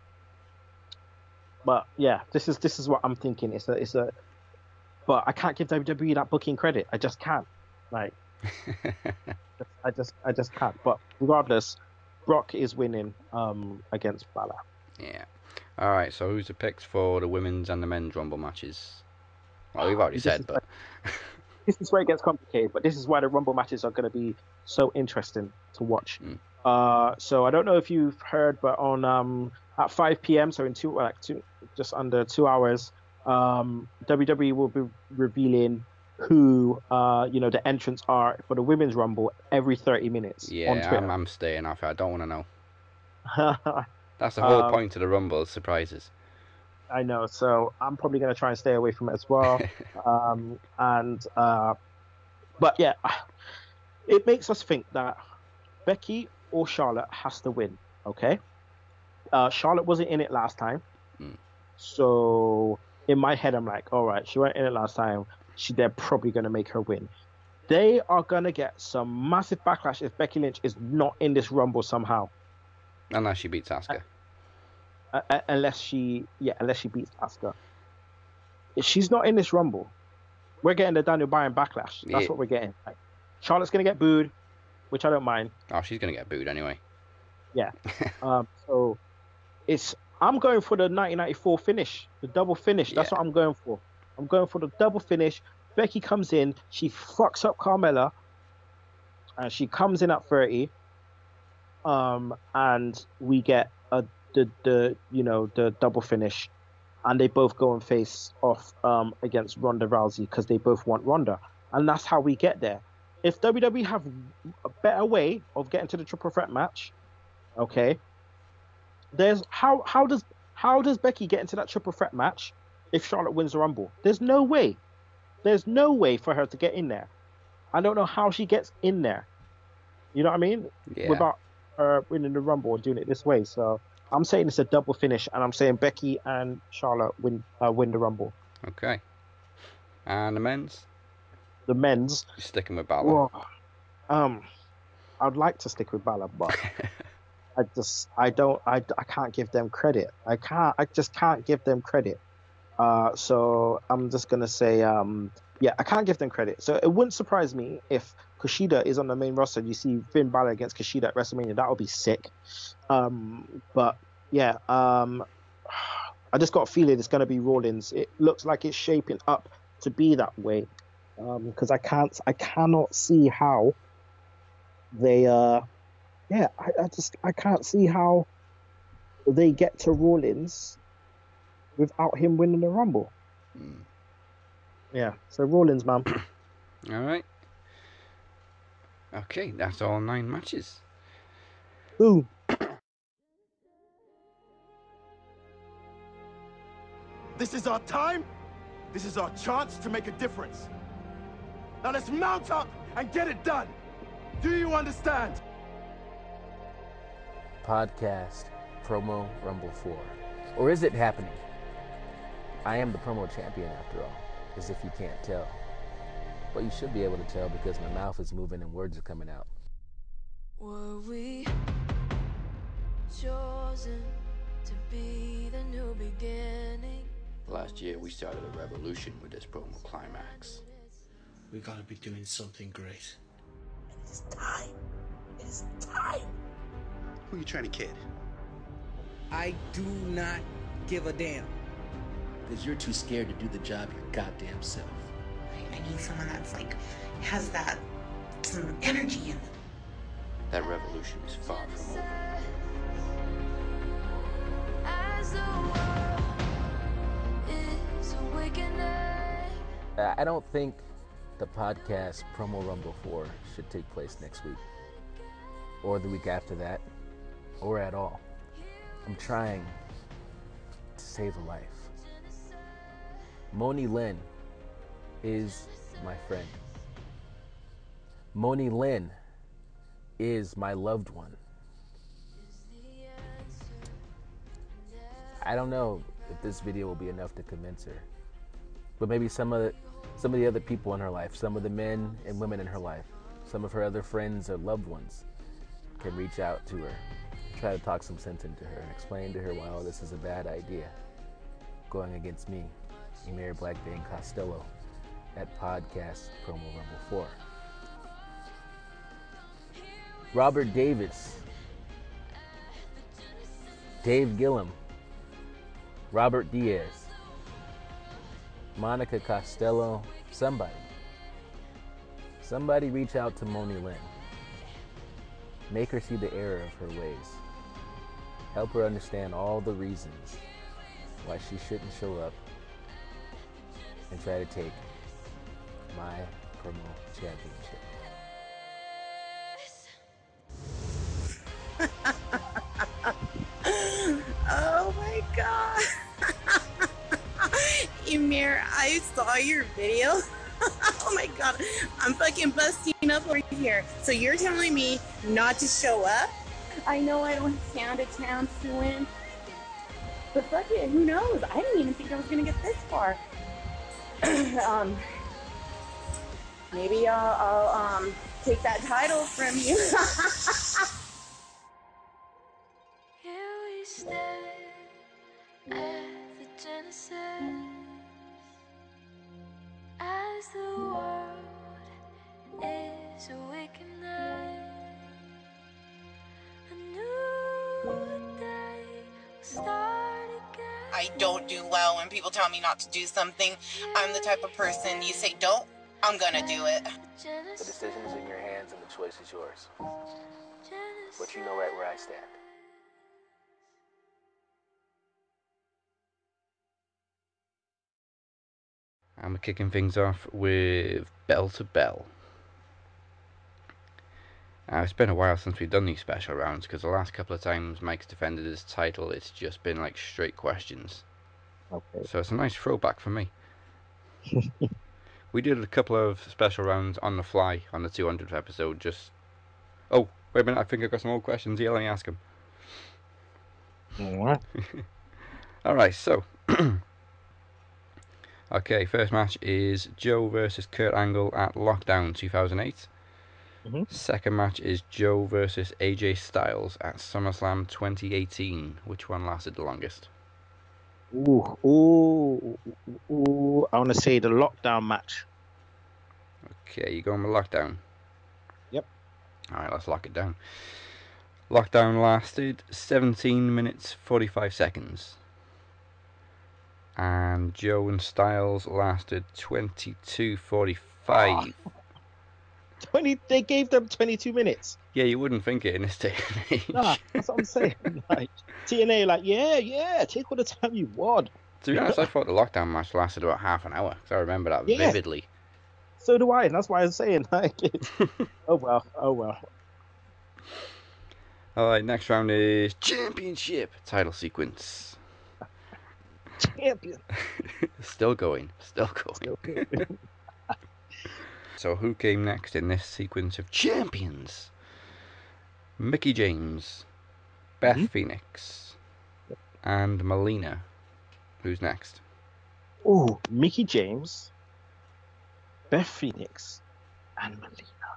[1.65, 3.53] but yeah, this is this is what I'm thinking.
[3.53, 4.13] It's a it's a,
[5.05, 6.87] but I can't give WWE that booking credit.
[6.93, 7.47] I just can't.
[7.91, 8.13] Like,
[9.83, 10.75] I just I just can't.
[10.83, 11.77] But regardless,
[12.25, 14.55] Brock is winning um against Balor.
[14.99, 15.25] yeah.
[15.79, 16.13] All right.
[16.13, 19.03] So who's the picks for the women's and the men's rumble matches?
[19.73, 20.63] Well, we've already This said, but
[21.67, 24.09] this is where it gets complicated, but this is why the Rumble matches are going
[24.09, 26.19] to be so interesting to watch.
[26.23, 26.39] Mm.
[26.65, 30.65] Uh, so I don't know if you've heard, but on um, at 5 p.m., so
[30.65, 31.43] in two like two,
[31.75, 32.91] just under two hours,
[33.25, 35.85] um, WWE will be revealing
[36.19, 40.55] who uh, you know the entrants are for the women's Rumble every 30 minutes on
[40.55, 41.83] yeah, I'm, I'm staying off.
[41.83, 42.45] I don't want to know.
[44.19, 45.41] That's the whole Um, point of the rumble.
[45.43, 46.09] is Surprises.
[46.91, 49.61] I know, so I'm probably going to try and stay away from it as well.
[50.05, 51.75] um, and uh,
[52.59, 52.93] but yeah,
[54.07, 55.17] it makes us think that
[55.85, 57.77] Becky or Charlotte has to win.
[58.05, 58.39] Okay,
[59.33, 60.81] uh, Charlotte wasn't in it last time,
[61.21, 61.35] Mm.
[61.75, 65.25] so in my head I'm like, all right, she went in it last time.
[65.57, 67.09] She they're probably going to make her win.
[67.67, 71.51] They are going to get some massive backlash if Becky Lynch is not in this
[71.51, 72.29] Rumble somehow.
[73.11, 74.01] Unless she beats Asuka.
[75.13, 77.53] uh, uh, unless she yeah unless she beats Asuka.
[78.75, 79.89] If she's not in this rumble,
[80.61, 82.01] we're getting the Daniel Bryan backlash.
[82.03, 82.27] That's Yeah.
[82.29, 82.73] what we're getting.
[82.85, 82.97] Like,
[83.39, 84.29] Charlotte's gonna get booed,
[84.89, 85.51] which I don't mind.
[85.71, 86.79] Oh, she's gonna get booed anyway.
[87.53, 87.71] Yeah.
[88.21, 88.97] um, so
[89.67, 92.91] it's I'm going for the 1994 finish, the double finish.
[92.93, 93.17] That's Yeah.
[93.17, 93.79] what I'm going for.
[94.17, 95.41] I'm going for the double finish.
[95.75, 98.11] Becky comes in, she fucks up Carmella,
[99.37, 100.69] and she comes in at 30.
[101.85, 104.03] Um, and we get a
[104.33, 106.49] the the you know the double finish,
[107.05, 111.03] and they both go and face off um against Ronda Rousey because they both want
[111.05, 111.39] Ronda,
[111.71, 112.81] and that's how we get there.
[113.23, 114.03] If WWE have
[114.65, 116.91] a better way of getting to the triple threat match,
[117.57, 117.97] okay,
[119.13, 122.53] there's how how does how does Becky get into that triple threat match
[122.91, 123.91] if Charlotte wins the Rumble?
[124.03, 124.77] There's no way.
[125.43, 127.07] There's no way for her to get in there.
[127.73, 129.25] I don't know how she gets in there.
[130.13, 130.69] You know what I mean?
[130.95, 131.09] Yeah.
[131.09, 131.37] Without
[131.77, 133.43] her winning the Rumble and doing it this way.
[133.43, 133.79] So
[134.11, 137.91] I'm saying it's a double finish, and I'm saying Becky and Charlotte win uh, win
[137.91, 138.33] the Rumble.
[138.67, 139.01] Okay.
[140.05, 140.85] And the men's?
[141.65, 143.27] The men's, sticking with Balor.
[143.27, 143.45] whoa,
[144.09, 144.41] um,
[145.19, 146.55] I'd like to stick with Balor, but
[147.57, 150.09] I just I don't I, I can't give them credit.
[150.25, 152.19] I can't I just can't give them credit.
[152.79, 156.61] Uh, so I'm just gonna say um yeah I can't give them credit.
[156.61, 159.61] So it wouldn't surprise me if Kushida is on the main roster.
[159.61, 161.55] You see Finn Balor against Kushida at WrestleMania.
[161.55, 162.29] That would be sick.
[162.89, 163.95] Um, but
[164.31, 165.23] yeah, um,
[166.33, 167.91] I just got a feeling it's gonna be Rollins.
[167.93, 169.49] It looks like it's shaping up
[169.83, 170.67] to be that way.
[171.17, 173.73] Because um, I can't I cannot see how
[174.93, 175.61] they uh
[176.29, 178.25] yeah, I, I just I can't see how
[179.27, 180.77] they get to Rollins
[181.77, 183.11] without him winning the Rumble.
[183.57, 183.77] Mm.
[184.93, 186.03] Yeah, so Rollins, man.
[186.91, 187.25] all right.
[189.13, 190.81] Okay, that's all nine matches.
[192.01, 192.25] Ooh.
[197.37, 198.23] This is our time.
[198.93, 200.69] This is our chance to make a difference.
[201.83, 203.67] Now let's mount up and get it done.
[204.41, 205.39] Do you understand?
[207.67, 208.45] podcast
[208.85, 209.97] promo Rumble 4.
[210.57, 211.29] Or is it happening?
[212.67, 214.11] I am the promo champion after all,
[214.57, 215.47] as if you can't tell.
[216.53, 219.03] But you should be able to tell because my mouth is moving and words are
[219.03, 219.47] coming out.
[220.59, 221.47] Were we
[223.21, 224.03] chosen
[224.65, 227.05] to be the new beginning?
[227.47, 230.59] Last year we started a revolution with this promo climax.
[231.53, 233.15] We gotta be doing something great.
[233.89, 234.71] It is time.
[235.39, 236.19] It is time.
[237.31, 237.93] Who are you trying to kid?
[239.31, 240.41] I do not
[240.89, 241.45] give a damn.
[242.47, 244.87] Because you're too scared to do the job your goddamn self.
[245.53, 246.75] I, I need someone that's like,
[247.21, 247.77] has that,
[248.43, 249.39] some energy in them.
[250.51, 252.27] That revolution is far from over.
[260.17, 260.73] I don't think
[261.37, 264.57] the podcast Promo Rumble 4 should take place next week
[265.83, 266.81] or the week after that
[267.61, 268.19] or at all.
[269.05, 269.63] I'm trying
[270.97, 271.76] to save a life.
[273.57, 274.19] Moni Lynn
[275.23, 275.67] is
[276.05, 276.47] my friend.
[278.35, 279.09] Moni Lynn
[280.19, 281.35] is my loved one.
[285.41, 287.99] I don't know if this video will be enough to convince her,
[288.99, 289.73] but maybe some of the,
[290.15, 292.67] some of the other people in her life, some of the men and women in
[292.67, 293.05] her life,
[293.43, 295.23] some of her other friends or loved ones
[295.97, 296.93] can reach out to her
[297.59, 300.11] try to talk some sense into her and explain to her why all this is
[300.11, 300.87] a bad idea
[301.89, 302.65] going against me,
[303.27, 304.65] Emir Blackbane Costello,
[305.35, 307.27] at Podcast Promo Rumble 4.
[310.33, 311.37] Robert Davis,
[314.03, 314.71] Dave Gillum,
[316.11, 317.05] Robert Diaz,
[318.77, 320.73] Monica Costello, somebody.
[322.41, 323.95] Somebody reach out to Moni Lynn.
[325.69, 327.27] Make her see the error of her ways.
[328.53, 330.37] Help her understand all the reasons
[331.25, 332.33] why she shouldn't show up
[334.11, 334.71] and try to take
[335.95, 336.19] my
[336.63, 336.75] promo
[337.13, 337.79] championship.
[344.49, 345.81] oh my god.
[348.11, 350.19] Emir, I saw your video.
[350.61, 351.61] oh my god.
[351.99, 353.83] I'm fucking busting up over here.
[354.01, 356.29] So you're telling me not to show up?
[356.85, 359.05] I know I don't stand a chance to win.
[360.33, 361.43] But fuck it, who knows?
[361.51, 363.17] I didn't even think I was gonna get this far.
[364.67, 364.97] um,
[366.73, 369.77] maybe I'll, I'll um, take that title from you.
[391.07, 393.51] I don't do well when people tell me not to do something.
[393.95, 395.65] I'm the type of person you say don't,
[396.03, 396.83] I'm gonna do it.
[397.23, 399.67] The decision is in your hands and the choice is yours.
[401.17, 402.19] But you know right where I stand.
[409.19, 412.05] And we're kicking things off with Bell to Bell.
[414.71, 417.33] Uh, it's been a while since we've done these special rounds because the last couple
[417.33, 421.03] of times Mike's defended his title, it's just been like straight questions.
[421.71, 422.05] Okay.
[422.05, 423.29] So it's a nice throwback for me.
[425.31, 428.81] we did a couple of special rounds on the fly on the 200th episode.
[428.81, 429.11] Just
[429.89, 430.59] oh, wait a minute!
[430.59, 431.59] I think I've got some more questions.
[431.61, 432.17] Yeah, let me ask them.
[433.97, 434.41] What?
[435.65, 436.23] All right, so.
[438.51, 442.87] okay, first match is Joe versus Kurt Angle at Lockdown 2008.
[443.67, 443.91] Mhm.
[443.91, 448.79] Second match is Joe versus AJ Styles at SummerSlam 2018.
[448.85, 450.07] Which one lasted the longest?
[451.13, 453.67] Ooh, ooh, ooh, ooh.
[453.73, 455.25] I want to say the lockdown match.
[456.69, 457.77] Okay, you going with lockdown?
[458.71, 458.85] Yep.
[459.51, 460.35] Alright, let's lock it down.
[461.49, 465.15] Lockdown lasted 17 minutes 45 seconds.
[466.97, 471.53] And Joe and Styles lasted 22.45.
[472.91, 473.19] 20.
[473.29, 474.77] They gave them 22 minutes.
[474.93, 476.69] Yeah, you wouldn't think it in this day and age.
[476.69, 477.75] Nah, that's what I'm saying.
[478.09, 478.29] Like
[478.67, 481.29] TNA, like yeah, yeah, take all the time you want.
[481.63, 484.19] To be honest, I thought the lockdown match lasted about half an hour because I
[484.19, 484.77] remember that Yeah.
[484.77, 485.27] vividly.
[485.99, 487.53] So do I, and that's why I'm saying like,
[488.47, 489.37] oh well, oh well.
[491.57, 494.95] Alright, next round is Championship title sequence.
[496.39, 496.99] Champion.
[497.81, 499.87] still going, Still going, still going.
[501.57, 504.51] So who came next in this sequence of champions?
[505.79, 506.85] Mickie James,
[507.59, 507.89] Beth Mhm.
[507.89, 508.75] Phoenix,
[509.63, 510.63] and Melina.
[511.41, 511.99] Who's next?
[512.85, 514.31] Ooh, Mickie James,
[515.69, 516.61] Beth Phoenix,
[517.21, 517.89] and Melina.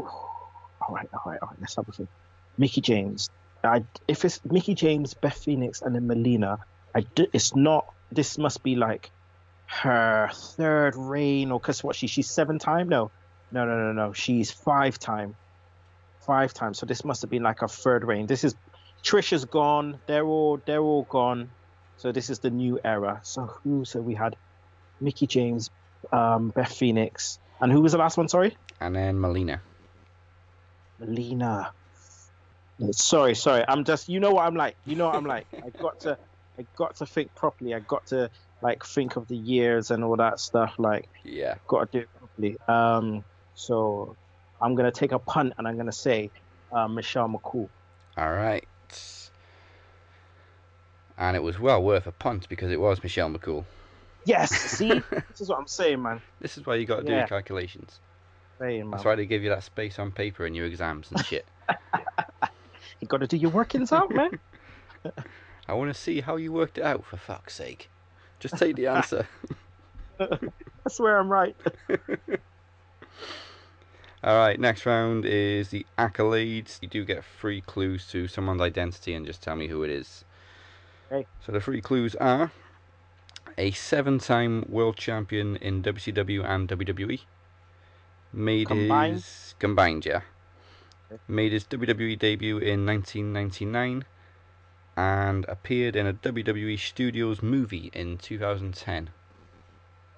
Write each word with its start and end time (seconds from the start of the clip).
Ooh. 0.00 0.02
All 0.02 0.94
right, 0.94 1.08
all 1.12 1.22
right, 1.26 1.38
all 1.42 1.48
right. 1.48 1.60
Let's 1.60 1.76
have 1.76 1.88
a 1.88 1.92
think. 1.92 2.08
Mickie 2.56 2.80
James. 2.80 3.30
I 3.62 3.84
if 4.06 4.24
it's 4.24 4.44
Mickie 4.44 4.74
James, 4.74 5.14
Beth 5.14 5.38
Phoenix, 5.38 5.82
and 5.82 5.94
then 5.94 6.06
Melina, 6.06 6.58
I 6.94 7.00
d- 7.00 7.28
it's 7.32 7.54
not. 7.54 7.86
This 8.10 8.38
must 8.38 8.62
be 8.62 8.74
like 8.76 9.10
her 9.68 10.30
third 10.32 10.94
reign, 10.96 11.50
or 11.50 11.60
cause 11.60 11.84
what 11.84 11.94
she 11.96 12.06
she's 12.06 12.30
seven 12.30 12.58
time? 12.58 12.88
No, 12.88 13.10
no, 13.52 13.64
no, 13.64 13.76
no, 13.76 13.92
no. 13.92 14.12
She's 14.12 14.50
five 14.50 14.98
time, 14.98 15.34
five 16.26 16.54
times. 16.54 16.78
So 16.78 16.86
this 16.86 17.04
must 17.04 17.22
have 17.22 17.30
been 17.30 17.42
like 17.42 17.60
her 17.60 17.68
third 17.68 18.04
reign. 18.04 18.26
This 18.26 18.44
is 18.44 18.54
Trisha's 19.04 19.44
gone. 19.44 20.00
They're 20.06 20.24
all 20.26 20.58
they're 20.66 20.80
all 20.80 21.04
gone. 21.04 21.50
So 21.96 22.12
this 22.12 22.30
is 22.30 22.38
the 22.38 22.50
new 22.50 22.78
era. 22.84 23.20
So 23.24 23.42
who? 23.46 23.84
So 23.84 24.00
we 24.00 24.14
had 24.14 24.36
Mickie 25.00 25.26
James, 25.26 25.70
um, 26.12 26.50
Beth 26.50 26.72
Phoenix, 26.72 27.38
and 27.60 27.70
who 27.70 27.80
was 27.80 27.92
the 27.92 27.98
last 27.98 28.16
one? 28.16 28.28
Sorry, 28.28 28.56
And 28.80 28.96
then 28.96 29.20
Melina. 29.20 29.60
Melina. 30.98 31.72
Sorry, 32.92 33.34
sorry. 33.34 33.64
I'm 33.66 33.84
just. 33.84 34.08
You 34.08 34.20
know 34.20 34.32
what 34.32 34.46
I'm 34.46 34.54
like. 34.54 34.76
You 34.86 34.96
know 34.96 35.06
what 35.06 35.16
I'm 35.16 35.26
like. 35.26 35.46
I 35.52 35.70
got 35.70 36.00
to. 36.00 36.18
I 36.58 36.66
got 36.76 36.96
to 36.96 37.06
think 37.06 37.34
properly. 37.34 37.74
I 37.74 37.80
got 37.80 38.06
to 38.08 38.30
like 38.62 38.84
think 38.84 39.16
of 39.16 39.28
the 39.28 39.36
years 39.36 39.90
and 39.90 40.02
all 40.04 40.16
that 40.16 40.40
stuff. 40.40 40.74
Like, 40.78 41.08
Yeah. 41.24 41.56
got 41.68 41.92
to 41.92 41.98
do 41.98 42.04
it 42.04 42.08
properly. 42.18 42.56
Um. 42.68 43.24
So 43.54 44.16
I'm 44.60 44.74
gonna 44.74 44.92
take 44.92 45.12
a 45.12 45.18
punt 45.18 45.54
and 45.58 45.66
I'm 45.68 45.76
gonna 45.76 45.92
say 45.92 46.30
uh, 46.72 46.88
Michelle 46.88 47.28
McCool. 47.28 47.68
Alright. 48.16 48.66
And 51.16 51.36
it 51.36 51.42
was 51.42 51.58
well 51.58 51.82
worth 51.82 52.06
a 52.06 52.12
punt 52.12 52.48
because 52.48 52.70
it 52.70 52.80
was 52.80 53.02
Michelle 53.02 53.30
McCool. 53.30 53.64
Yes. 54.24 54.50
See, 54.78 54.88
this 55.10 55.40
is 55.40 55.48
what 55.48 55.58
I'm 55.58 55.66
saying, 55.66 56.02
man. 56.02 56.20
This 56.40 56.56
is 56.58 56.66
why 56.66 56.76
you 56.76 56.86
got 56.86 56.98
to 56.98 57.02
do 57.04 57.12
Yeah. 57.12 57.18
your 57.20 57.26
calculations. 57.28 57.98
Saying. 58.60 58.90
That's 58.90 59.04
why 59.04 59.14
they 59.16 59.26
give 59.26 59.42
you 59.42 59.48
that 59.50 59.64
space 59.64 59.98
on 59.98 60.12
paper 60.12 60.46
in 60.46 60.54
your 60.54 60.66
exams 60.66 61.10
and 61.10 61.24
shit. 61.24 61.46
You 63.00 63.06
got 63.06 63.18
to 63.20 63.28
do 63.28 63.36
your 63.36 63.50
workings 63.52 63.92
out, 63.92 64.12
man. 64.12 64.40
I 65.68 65.74
want 65.74 65.94
to 65.94 66.00
see 66.00 66.20
how 66.20 66.34
you 66.34 66.50
worked 66.50 66.78
it 66.78 66.82
out, 66.84 67.04
for 67.04 67.16
fuck's 67.16 67.54
sake. 67.54 67.88
Just 68.38 68.56
take 68.56 68.76
the 68.76 68.86
answer. 68.86 69.26
I 70.20 70.38
swear 70.88 71.18
I'm 71.18 71.30
right. 71.30 71.56
Alright, 74.24 74.58
next 74.58 74.84
round 74.84 75.24
is 75.24 75.68
the 75.68 75.86
accolades. 75.96 76.78
You 76.82 76.88
do 76.88 77.04
get 77.04 77.24
three 77.24 77.60
clues 77.60 78.08
to 78.08 78.26
someone's 78.26 78.60
identity 78.60 79.14
and 79.14 79.24
just 79.24 79.42
tell 79.42 79.54
me 79.54 79.68
who 79.68 79.84
it 79.84 79.90
is. 79.90 80.24
Okay. 81.10 81.26
So 81.44 81.52
the 81.52 81.60
three 81.60 81.80
clues 81.80 82.16
are 82.16 82.50
a 83.56 83.70
seven 83.70 84.18
time 84.18 84.64
world 84.68 84.96
champion 84.96 85.56
in 85.56 85.82
WCW 85.82 86.44
and 86.44 86.68
WWE. 86.68 87.20
Made 88.32 88.66
Combined? 88.66 89.14
his 89.14 89.54
combined, 89.58 90.04
yeah. 90.04 90.22
Okay. 91.10 91.20
Made 91.28 91.52
his 91.52 91.64
WWE 91.64 92.18
debut 92.18 92.58
in 92.58 92.84
1999 92.84 94.04
and 94.98 95.44
appeared 95.44 95.94
in 95.94 96.08
a 96.08 96.12
WWE 96.12 96.76
Studios 96.76 97.40
movie 97.40 97.88
in 97.94 98.18
2010. 98.18 99.10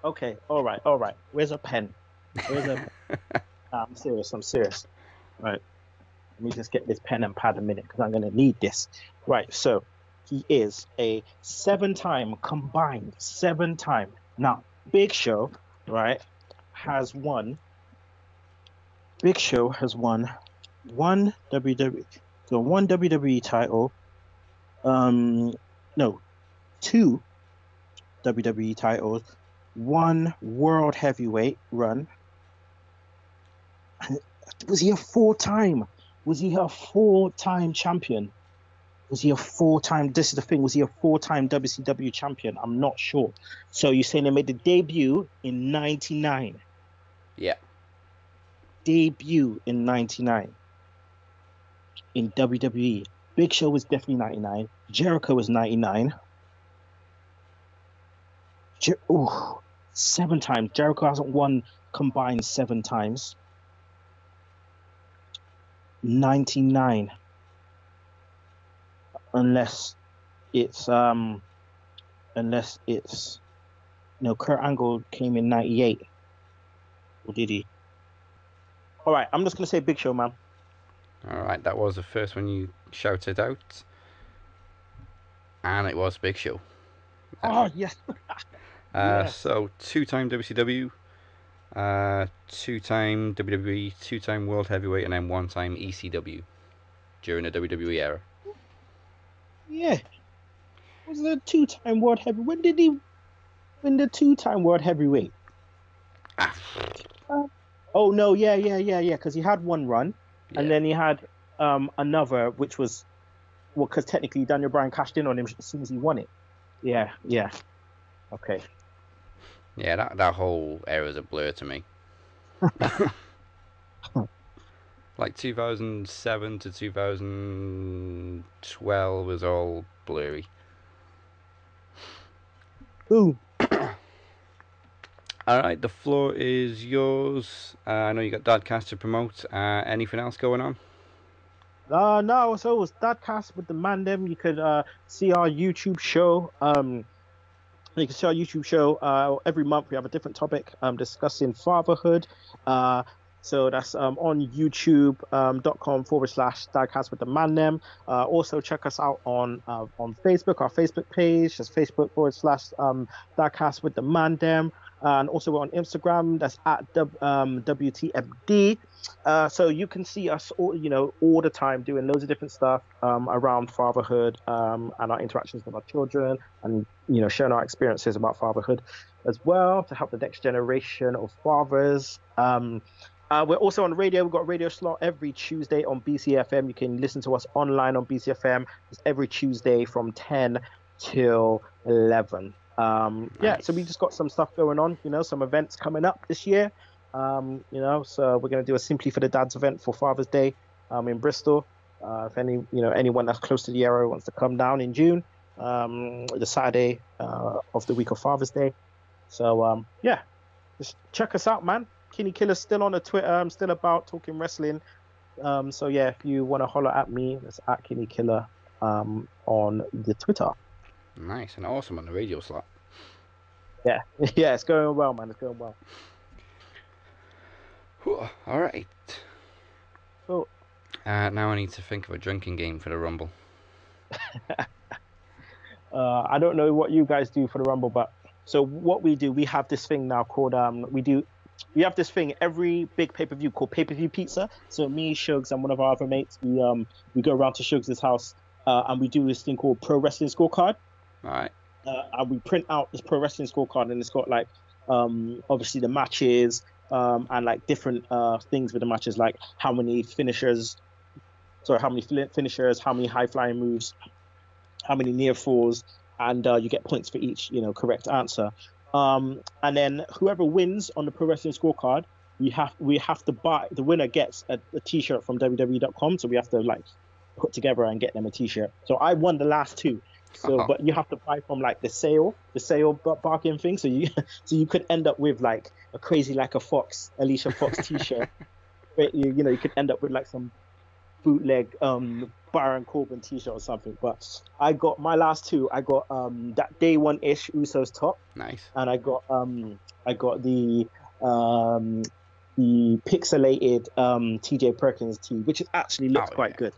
Okay, 0.02 0.38
all 0.48 0.64
right, 0.64 0.80
all 0.86 0.96
right. 0.96 1.14
Where's 1.32 1.50
a 1.50 1.58
pen? 1.58 1.92
Where's 2.48 2.64
a 2.64 2.88
Nah, 3.72 3.84
I'm 3.84 3.94
serious, 3.94 4.32
I'm 4.32 4.40
serious. 4.40 4.86
Right. 5.38 5.60
Let 6.38 6.40
me 6.42 6.50
just 6.52 6.72
get 6.72 6.86
this 6.86 6.98
pen 7.04 7.24
and 7.24 7.36
pad 7.36 7.58
a 7.58 7.60
minute 7.60 7.84
because 7.84 8.00
I'm 8.00 8.10
going 8.10 8.22
to 8.22 8.34
need 8.34 8.58
this. 8.58 8.88
Right, 9.26 9.52
so 9.52 9.84
he 10.30 10.46
is 10.48 10.86
a 10.98 11.22
seven 11.42 11.92
time 11.92 12.36
combined, 12.40 13.14
seven 13.18 13.76
time. 13.76 14.10
Now, 14.38 14.64
Big 14.90 15.12
Show, 15.12 15.50
right, 15.86 16.22
has 16.72 17.14
won. 17.14 17.58
Big 19.22 19.36
Show 19.36 19.68
has 19.68 19.94
won 19.94 20.30
one 20.94 21.34
WWE, 21.52 22.06
so 22.46 22.60
one 22.60 22.88
WWE 22.88 23.42
title, 23.42 23.92
um, 24.84 25.54
no, 25.96 26.20
two 26.80 27.22
WWE 28.24 28.76
titles, 28.76 29.22
one 29.74 30.34
World 30.42 30.94
Heavyweight 30.94 31.58
run. 31.70 32.06
Was 34.66 34.80
he 34.80 34.90
a 34.90 34.96
four 34.96 35.34
time? 35.34 35.86
Was 36.24 36.40
he 36.40 36.54
a 36.54 36.68
four 36.68 37.30
time 37.32 37.72
champion? 37.72 38.30
Was 39.08 39.20
he 39.20 39.30
a 39.30 39.36
four 39.36 39.80
time? 39.80 40.12
This 40.12 40.28
is 40.28 40.34
the 40.34 40.42
thing. 40.42 40.62
Was 40.62 40.72
he 40.72 40.82
a 40.82 40.86
four 40.86 41.18
time 41.18 41.48
WCW 41.48 42.12
champion? 42.12 42.56
I'm 42.62 42.78
not 42.78 42.98
sure. 42.98 43.32
So 43.70 43.90
you're 43.90 44.04
saying 44.04 44.24
they 44.24 44.30
made 44.30 44.46
the 44.46 44.52
debut 44.52 45.28
in 45.42 45.72
'99? 45.72 46.60
Yeah. 47.36 47.54
Debut 48.84 49.60
in 49.66 49.84
'99 49.84 50.54
in 52.14 52.30
WWE. 52.32 53.04
Big 53.40 53.54
Show 53.54 53.70
was 53.70 53.84
definitely 53.84 54.16
'99. 54.16 54.68
Jericho 54.90 55.34
was 55.34 55.48
'99. 55.48 56.12
Jer- 58.78 58.98
Ooh, 59.10 59.60
seven 59.94 60.40
times. 60.40 60.72
Jericho 60.74 61.06
hasn't 61.06 61.28
won 61.28 61.62
combined 61.90 62.44
seven 62.44 62.82
times. 62.82 63.36
99 66.02 67.10
unless 69.32 69.94
it's 70.52 70.88
um 70.88 71.42
unless 72.36 72.78
it's 72.86 73.40
no 74.20 74.34
Kurt 74.34 74.60
Angle 74.62 75.02
came 75.10 75.36
in 75.36 75.50
98 75.50 76.06
or 77.26 77.34
did 77.34 77.50
he 77.50 77.66
all 79.04 79.12
right 79.12 79.28
I'm 79.30 79.44
just 79.44 79.56
gonna 79.58 79.66
say 79.66 79.80
Big 79.80 79.98
Show 79.98 80.14
man 80.14 80.32
Alright, 81.28 81.62
that 81.64 81.76
was 81.76 81.96
the 81.96 82.02
first 82.02 82.34
one 82.34 82.48
you 82.48 82.70
shouted 82.92 83.38
out. 83.40 83.82
And 85.62 85.86
it 85.86 85.96
was 85.96 86.18
Big 86.18 86.36
Show. 86.36 86.60
oh 87.42 87.70
yes 87.74 87.96
Uh, 88.92 89.22
Yes. 89.24 89.36
So, 89.36 89.70
two 89.78 90.04
time 90.04 90.28
WCW, 90.28 90.90
uh, 91.76 92.26
two 92.48 92.80
time 92.80 93.36
WWE, 93.36 93.94
two 94.00 94.18
time 94.18 94.46
World 94.48 94.66
Heavyweight, 94.66 95.04
and 95.04 95.12
then 95.12 95.28
one 95.28 95.46
time 95.46 95.76
ECW 95.76 96.42
during 97.22 97.44
the 97.44 97.52
WWE 97.52 97.94
era. 98.00 98.20
yeah 99.68 99.98
was 101.06 101.22
the 101.22 101.40
two-time 101.44 102.00
world 102.00 102.18
heavy 102.20 102.40
when 102.40 102.62
did 102.62 102.78
he 102.78 102.96
win 103.82 103.96
the 103.96 104.06
two-time 104.06 104.62
world 104.62 104.80
heavyweight 104.80 105.32
Ah, 106.38 106.54
oh 107.94 108.10
no 108.10 108.34
yeah 108.34 108.54
yeah 108.54 108.76
yeah 108.76 109.00
yeah 109.00 109.16
because 109.16 109.34
he 109.34 109.40
had 109.40 109.62
one 109.64 109.86
run 109.86 110.14
yeah. 110.52 110.60
and 110.60 110.70
then 110.70 110.84
he 110.84 110.92
had 110.92 111.20
um 111.60 111.90
another 111.98 112.50
which 112.50 112.78
was 112.78 113.04
well 113.74 113.86
because 113.86 114.04
technically 114.04 114.44
Daniel 114.44 114.70
Bryan 114.70 114.90
cashed 114.90 115.16
in 115.16 115.26
on 115.26 115.38
him 115.38 115.46
as 115.58 115.64
soon 115.64 115.82
as 115.82 115.88
he 115.88 115.98
won 115.98 116.18
it 116.18 116.28
yeah 116.82 117.10
yeah 117.24 117.50
okay 118.32 118.60
yeah, 119.80 119.96
that, 119.96 120.16
that 120.18 120.34
whole 120.34 120.80
era 120.86 121.08
is 121.08 121.16
a 121.16 121.22
blur 121.22 121.52
to 121.52 121.64
me. 121.64 121.84
Like 125.18 125.36
2007 125.36 126.58
to 126.60 126.70
2012 126.72 129.26
was 129.26 129.42
all 129.44 129.84
blurry. 130.06 130.46
Boom. 133.06 133.38
All 135.46 135.60
right, 135.60 135.78
the 135.78 135.90
floor 135.90 136.32
is 136.34 136.86
yours. 136.86 137.76
Uh, 137.86 137.90
I 137.90 138.14
know 138.14 138.22
you 138.22 138.30
got 138.30 138.44
Dadcast 138.44 138.86
to 138.88 138.96
promote. 138.96 139.44
Uh, 139.52 139.82
anything 139.84 140.20
else 140.20 140.38
going 140.38 140.62
on? 140.62 140.78
Uh, 141.90 142.20
no, 142.20 142.56
so 142.56 142.76
it 142.76 142.78
was 142.78 142.92
Dadcast 143.02 143.56
with 143.56 143.66
the 143.66 143.74
Mandem. 143.74 144.28
You 144.28 144.36
could 144.36 144.58
uh, 144.58 144.84
see 145.06 145.32
our 145.32 145.48
YouTube 145.48 145.98
show. 145.98 146.52
Um, 146.60 147.04
you 147.96 148.06
can 148.06 148.14
see 148.14 148.26
our 148.26 148.34
YouTube 148.34 148.64
show. 148.64 148.96
Uh, 148.96 149.36
every 149.44 149.64
month 149.64 149.86
we 149.90 149.96
have 149.96 150.04
a 150.04 150.08
different 150.08 150.36
topic 150.36 150.72
um, 150.82 150.96
discussing 150.96 151.52
fatherhood. 151.52 152.26
Uh, 152.66 153.02
so 153.42 153.70
that's 153.70 153.94
um, 153.94 154.18
on 154.18 154.46
youtube.com 154.48 155.94
um, 155.94 156.04
forward 156.04 156.28
slash 156.28 156.66
Dadcast 156.68 157.10
with 157.10 157.20
the 157.20 157.26
Mandem. 157.26 157.80
Uh, 158.06 158.24
also 158.24 158.60
check 158.60 158.84
us 158.86 159.00
out 159.00 159.20
on 159.24 159.62
uh, 159.66 159.86
on 159.98 160.14
Facebook, 160.24 160.60
our 160.60 160.70
Facebook 160.70 161.10
page. 161.10 161.56
That's 161.56 161.70
Facebook 161.70 162.12
forward 162.12 162.34
slash 162.34 162.66
um, 162.78 163.08
with 163.82 163.94
the 163.94 164.02
Mandem 164.02 164.72
and 165.02 165.28
also 165.28 165.50
we're 165.52 165.60
on 165.60 165.70
Instagram. 165.70 166.38
That's 166.38 166.58
at 166.66 166.84
um, 167.22 167.62
WTMD. 167.62 168.78
Uh, 169.24 169.48
so 169.48 169.68
you 169.68 169.86
can 169.86 170.04
see 170.04 170.28
us 170.28 170.52
all, 170.58 170.74
you 170.74 170.90
know, 170.90 171.14
all 171.20 171.40
the 171.40 171.50
time 171.50 171.82
doing 171.82 172.06
loads 172.06 172.22
of 172.22 172.28
different 172.28 172.52
stuff 172.52 172.82
um, 173.02 173.28
around 173.30 173.70
fatherhood 173.70 174.38
um, 174.46 174.92
and 174.98 175.10
our 175.10 175.20
interactions 175.20 175.64
with 175.64 175.74
our 175.74 175.82
children, 175.82 176.38
and 176.62 176.86
you 177.08 177.20
know, 177.20 177.28
sharing 177.28 177.52
our 177.52 177.62
experiences 177.62 178.16
about 178.16 178.38
fatherhood 178.38 178.82
as 179.26 179.38
well 179.44 179.82
to 179.84 179.94
help 179.94 180.10
the 180.10 180.18
next 180.18 180.42
generation 180.42 181.16
of 181.16 181.30
fathers. 181.42 182.18
Um, 182.38 182.82
uh, 183.30 183.44
we're 183.48 183.56
also 183.56 183.84
on 183.84 183.94
radio. 183.94 184.24
We've 184.24 184.32
got 184.32 184.48
radio 184.48 184.68
slot 184.68 184.98
every 185.02 185.32
Tuesday 185.32 185.84
on 185.84 186.00
BCFM. 186.00 186.66
You 186.66 186.74
can 186.74 187.00
listen 187.00 187.22
to 187.22 187.34
us 187.36 187.46
online 187.54 187.96
on 187.96 188.04
BCFM. 188.04 188.66
It's 188.90 189.00
every 189.06 189.28
Tuesday 189.28 189.84
from 189.84 190.10
10 190.12 190.58
till 190.98 191.62
11. 191.86 192.52
Um, 192.80 193.30
nice. 193.40 193.42
Yeah, 193.42 193.60
so 193.60 193.72
we 193.72 193.82
just 193.82 193.98
got 193.98 194.14
some 194.14 194.28
stuff 194.28 194.54
going 194.56 194.78
on, 194.78 194.96
you 195.04 195.10
know, 195.10 195.22
some 195.22 195.42
events 195.42 195.76
coming 195.76 196.04
up 196.04 196.26
this 196.28 196.46
year. 196.46 196.72
Um, 197.12 197.64
you 197.70 197.80
know, 197.80 198.02
so 198.02 198.38
we're 198.38 198.48
going 198.48 198.64
to 198.64 198.66
do 198.66 198.74
a 198.74 198.78
Simply 198.78 199.10
for 199.10 199.20
the 199.20 199.28
Dads 199.28 199.56
event 199.56 199.82
for 199.82 199.92
Father's 199.92 200.28
Day 200.28 200.54
um, 200.90 201.08
in 201.08 201.18
Bristol. 201.18 201.66
Uh, 202.02 202.28
if 202.30 202.38
any, 202.38 202.54
you 202.54 202.82
know, 202.82 202.90
anyone 202.90 203.26
that's 203.26 203.40
close 203.40 203.64
to 203.64 203.72
the 203.72 203.84
area 203.84 204.08
wants 204.08 204.24
to 204.24 204.30
come 204.30 204.56
down 204.56 204.80
in 204.80 204.94
June, 204.94 205.22
um, 205.58 206.26
the 206.26 206.46
Saturday 206.46 207.00
uh, 207.18 207.58
of 207.74 207.86
the 207.86 207.94
week 207.94 208.10
of 208.10 208.18
Father's 208.18 208.50
Day. 208.50 208.72
So 209.28 209.62
um, 209.64 209.86
yeah, 210.02 210.20
just 210.78 210.96
check 211.12 211.34
us 211.34 211.46
out, 211.46 211.64
man. 211.64 211.86
Kenny 212.12 212.32
Killer's 212.32 212.58
still 212.58 212.82
on 212.82 212.92
the 212.92 213.00
Twitter. 213.00 213.26
I'm 213.26 213.50
still 213.50 213.70
about 213.70 214.06
talking 214.06 214.38
wrestling. 214.38 214.80
Um, 215.42 215.70
so 215.70 215.88
yeah, 215.88 216.08
if 216.08 216.24
you 216.24 216.44
want 216.44 216.62
to 216.62 216.66
holler 216.66 216.90
at 216.90 217.10
me, 217.10 217.38
it's 217.46 217.60
at 217.68 217.84
Kenny 217.84 218.06
Killer 218.06 218.46
um, 218.80 219.28
on 219.46 219.82
the 219.92 220.14
Twitter. 220.14 220.50
Nice 221.16 221.56
and 221.56 221.66
awesome 221.66 221.98
on 221.98 222.06
the 222.06 222.12
radio 222.12 222.40
slot. 222.40 222.64
Yeah, 223.84 224.00
yeah, 224.36 224.54
it's 224.54 224.64
going 224.64 224.94
well, 224.96 225.14
man. 225.14 225.30
It's 225.30 225.40
going 225.40 225.58
well. 225.58 225.76
All 228.46 228.60
right. 228.60 228.86
Cool. 230.26 230.48
Uh, 231.06 231.30
now 231.30 231.50
I 231.50 231.56
need 231.56 231.70
to 231.72 231.82
think 231.82 232.08
of 232.08 232.14
a 232.14 232.18
drinking 232.18 232.56
game 232.56 232.78
for 232.78 232.88
the 232.88 232.98
Rumble. 232.98 233.30
uh, 234.58 234.64
I 235.92 236.38
don't 236.38 236.56
know 236.56 236.72
what 236.74 236.90
you 236.90 237.04
guys 237.04 237.30
do 237.30 237.46
for 237.46 237.58
the 237.58 237.68
Rumble, 237.68 237.90
but 237.90 238.12
so 238.44 238.64
what 238.64 239.02
we 239.02 239.14
do, 239.14 239.30
we 239.30 239.44
have 239.44 239.68
this 239.68 239.86
thing 239.86 240.08
now 240.08 240.24
called 240.24 240.54
um, 240.54 240.86
we 240.90 241.02
do 241.02 241.24
we 241.74 241.82
have 241.82 241.94
this 241.94 242.10
thing 242.10 242.34
every 242.40 242.88
big 242.96 243.12
pay 243.12 243.26
per 243.26 243.36
view 243.36 243.50
called 243.50 243.70
pay 243.70 243.84
per 243.84 243.94
view 243.94 244.08
pizza. 244.08 244.48
So 244.68 244.88
me, 244.88 245.14
Shugs, 245.14 245.52
and 245.52 245.62
one 245.62 245.70
of 245.70 245.80
our 245.80 245.92
other 245.92 246.06
mates, 246.06 246.38
we 246.42 246.60
um 246.60 246.86
we 247.14 247.22
go 247.22 247.32
around 247.32 247.54
to 247.54 247.62
Shugs' 247.62 248.00
house 248.00 248.34
uh, 248.66 248.82
and 248.88 249.00
we 249.00 249.08
do 249.08 249.26
this 249.26 249.42
thing 249.42 249.56
called 249.56 249.80
Pro 249.80 249.98
Wrestling 249.98 250.30
Scorecard. 250.30 250.74
All 251.24 251.30
right. 251.30 251.52
Uh, 251.86 252.24
we 252.24 252.38
print 252.40 252.66
out 252.68 252.92
this 252.92 253.00
Pro 253.00 253.18
Wrestling 253.18 253.48
Scorecard, 253.48 253.90
and 253.90 254.00
it's 254.00 254.10
got 254.10 254.28
like 254.28 254.48
um 254.88 255.42
obviously 255.48 255.80
the 255.80 255.88
matches 255.88 256.62
um 256.90 257.26
and 257.30 257.44
like 257.44 257.64
different 257.66 258.04
uh 258.10 258.38
things 258.38 258.72
with 258.72 258.80
the 258.80 258.86
matches, 258.86 259.18
like 259.18 259.36
how 259.58 259.72
many 259.72 260.02
finishers, 260.02 260.76
sorry, 261.62 261.80
how 261.80 261.88
many 261.88 262.02
finishers, 262.02 262.80
how 262.80 262.92
many 262.92 263.06
high 263.06 263.26
flying 263.26 263.58
moves, 263.58 263.94
how 264.84 264.94
many 264.94 265.12
near 265.12 265.34
falls, 265.34 265.84
and 266.18 266.46
uh, 266.46 266.56
you 266.56 266.68
get 266.68 266.84
points 266.84 267.08
for 267.08 267.18
each 267.18 267.50
you 267.50 267.60
know 267.62 267.72
correct 267.72 268.08
answer. 268.08 268.50
Um, 268.92 269.40
and 269.62 269.76
then 269.76 270.04
whoever 270.18 270.44
wins 270.44 270.90
on 270.96 271.04
the 271.04 271.12
Pro 271.12 271.26
Wrestling 271.28 271.54
Scorecard, 271.54 272.04
we 272.38 272.50
have 272.50 272.72
we 272.78 272.98
have 272.98 273.24
to 273.24 273.32
buy 273.32 273.68
the 273.70 273.82
winner 273.82 274.06
gets 274.06 274.44
a 274.48 274.58
a 274.74 274.80
T-shirt 274.80 275.24
from 275.24 275.38
WWE.com, 275.38 276.18
so 276.18 276.28
we 276.28 276.36
have 276.36 276.50
to 276.50 276.60
like 276.60 276.82
put 277.36 277.52
together 277.52 277.84
and 277.84 278.00
get 278.00 278.12
them 278.14 278.26
a 278.26 278.30
T-shirt. 278.30 278.70
So 278.84 278.96
I 278.96 279.14
won 279.14 279.38
the 279.38 279.44
last 279.44 279.78
two. 279.78 280.02
So, 280.34 280.58
uh-huh. 280.58 280.66
but 280.68 280.80
you 280.86 280.92
have 280.92 281.08
to 281.08 281.16
buy 281.16 281.40
from 281.40 281.60
like 281.60 281.80
the 281.80 281.88
sale, 281.88 282.34
the 282.52 282.60
sale 282.60 282.92
bargain 282.92 283.58
thing. 283.58 283.78
So 283.78 283.88
you, 283.88 284.08
so 284.44 284.56
you 284.56 284.66
could 284.66 284.86
end 284.88 285.06
up 285.06 285.18
with 285.18 285.40
like 285.40 285.70
a 285.92 285.98
crazy 285.98 286.34
like 286.34 286.54
a 286.54 286.60
Fox, 286.60 287.10
Alicia 287.18 287.50
Fox 287.50 287.86
T-shirt. 287.86 288.28
you, 288.96 289.10
you 289.12 289.42
know, 289.42 289.50
you 289.50 289.58
could 289.58 289.72
end 289.76 289.90
up 289.90 290.02
with 290.02 290.12
like 290.12 290.26
some 290.26 290.50
bootleg 291.22 291.76
um 291.82 292.32
Baron 292.52 292.84
Corbin 292.84 293.20
T-shirt 293.20 293.52
or 293.52 293.60
something. 293.60 293.96
But 294.00 294.26
I 294.58 294.72
got 294.72 294.98
my 294.98 295.16
last 295.16 295.46
two. 295.46 295.68
I 295.70 295.80
got 295.80 296.10
um 296.10 296.54
that 296.56 296.78
day 296.78 296.96
one 296.96 297.18
ish 297.22 297.50
Usos 297.50 297.92
top. 297.92 298.18
Nice. 298.34 298.62
And 298.74 298.88
I 298.88 298.96
got 298.96 299.24
um 299.28 299.78
I 300.06 300.14
got 300.14 300.42
the 300.42 300.86
um 301.22 302.02
the 302.56 303.00
pixelated 303.04 303.86
um 303.96 304.38
TJ 304.38 304.78
Perkins 304.78 305.18
tee, 305.18 305.36
which 305.36 305.62
actually 305.72 306.08
looks 306.08 306.30
oh, 306.32 306.34
quite 306.34 306.52
yeah. 306.52 306.56
good. 306.56 306.72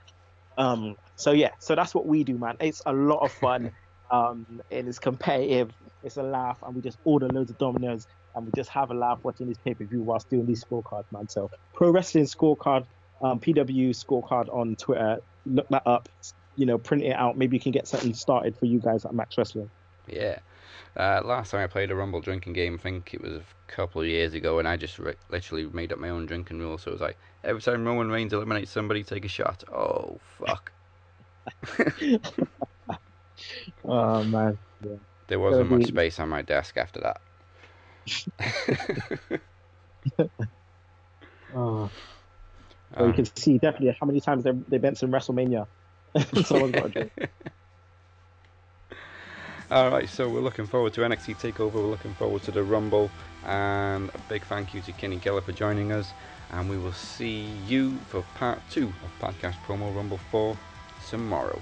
Um, 0.59 0.97
so 1.23 1.33
yeah, 1.33 1.51
so 1.59 1.75
that's 1.75 1.95
what 1.95 2.07
we 2.07 2.25
do, 2.25 2.37
man. 2.37 2.57
It's 2.61 2.83
a 2.85 2.93
lot 2.93 3.23
of 3.23 3.33
fun. 3.33 3.71
um, 4.11 4.61
and 4.71 4.89
it's 4.89 4.99
competitive. 4.99 5.73
It's 6.05 6.17
a 6.17 6.23
laugh, 6.23 6.59
and 6.63 6.75
we 6.75 6.83
just 6.83 6.99
order 7.05 7.29
loads 7.29 7.51
of 7.51 7.59
Domino's, 7.59 8.07
and 8.35 8.45
we 8.45 8.53
just 8.55 8.71
have 8.71 8.91
a 8.91 8.95
laugh 8.95 9.21
watching 9.23 9.49
this 9.49 9.59
pay 9.59 9.75
per 9.75 9.85
view 9.85 10.03
whilst 10.03 10.29
doing 10.29 10.47
these 10.47 10.65
scorecards, 10.65 11.05
man. 11.13 11.29
So 11.29 11.51
Pro 11.75 11.91
Wrestling 11.91 12.25
Scorecard, 12.25 12.85
um, 13.23 13.39
PW 13.39 13.91
Scorecard 13.91 14.53
on 14.55 14.77
Twitter. 14.77 15.21
Look 15.47 15.69
that 15.69 15.87
up. 15.87 16.09
You 16.57 16.67
know, 16.67 16.77
print 16.77 17.05
it 17.05 17.13
out. 17.13 17.39
Maybe 17.39 17.57
you 17.57 17.61
can 17.61 17.73
get 17.73 17.89
something 17.89 18.15
started 18.15 18.57
for 18.57 18.67
you 18.67 18.81
guys 18.81 19.05
at 19.05 19.15
Max 19.15 19.39
Wrestling. 19.39 19.71
Yeah. 20.07 20.41
Uh, 20.95 21.23
last 21.25 21.51
time 21.51 21.63
I 21.63 21.67
played 21.69 21.91
a 21.91 21.95
Rumble 21.95 22.21
drinking 22.21 22.53
game, 22.53 22.75
I 22.75 22.77
think 22.77 23.15
it 23.15 23.23
was 23.23 23.33
a 23.37 23.43
couple 23.67 24.03
of 24.03 24.07
years 24.07 24.35
ago, 24.35 24.59
and 24.59 24.69
I 24.69 24.77
just 24.77 24.99
re- 24.99 25.15
literally 25.31 25.67
made 25.67 25.91
up 25.91 25.99
my 25.99 26.11
own 26.11 26.27
drinking 26.27 26.59
rule. 26.59 26.77
So 26.77 26.91
it 26.91 26.95
was 26.95 27.01
like 27.01 27.17
every 27.45 27.63
time 27.63 27.87
Roman 27.87 28.11
Reigns 28.11 28.35
eliminates 28.35 28.71
somebody, 28.71 29.03
take 29.03 29.25
a 29.25 29.29
shot. 29.29 29.65
Oh 29.73 30.19
fuck! 30.39 30.71
Oh 33.85 34.25
man, 34.25 34.59
yeah. 34.85 34.97
There 35.29 35.41
wasn't 35.41 35.71
much 35.71 35.87
space 35.87 36.21
on 36.21 36.29
my 36.29 36.43
desk 36.43 36.77
after 36.77 37.01
that. 37.01 37.21
oh. 41.55 41.91
Well, 42.95 43.07
you 43.07 43.07
um, 43.07 43.13
can 43.15 43.25
see 43.25 43.59
definitely 43.59 43.97
how 43.99 44.07
many 44.07 44.21
times 44.21 44.45
they 44.45 44.53
they 44.69 44.79
bent 44.79 44.99
some 44.99 45.11
WrestleMania. 45.11 45.67
Someone's 46.45 46.73
got 46.73 46.87
a 46.87 46.89
drink. 46.91 47.13
All 49.71 49.91
right, 49.91 50.07
so 50.07 50.29
we're 50.29 50.41
looking 50.41 50.67
forward 50.67 50.93
to 50.95 51.01
NXT 51.01 51.37
Takeover. 51.41 51.73
We're 51.75 51.87
looking 51.87 52.13
forward 52.15 52.43
to 52.43 52.51
the 52.51 52.63
Rumble, 52.63 53.11
and 53.47 54.11
a 54.11 54.19
big 54.29 54.43
thank 54.45 54.75
you 54.75 54.83
to 54.83 54.93
Kenny 54.93 55.17
Keller 55.17 55.41
for 55.41 55.53
joining 55.53 55.93
us. 55.93 56.11
And 56.51 56.69
we 56.69 56.77
will 56.77 56.93
see 56.93 57.47
you 57.67 57.97
for 58.09 58.21
part 58.35 58.61
two 58.71 58.93
of 59.03 59.19
Podcast 59.19 59.55
Promo 59.67 59.97
Rumble 59.97 60.21
4 60.31 60.55
tomorrow. 61.11 61.61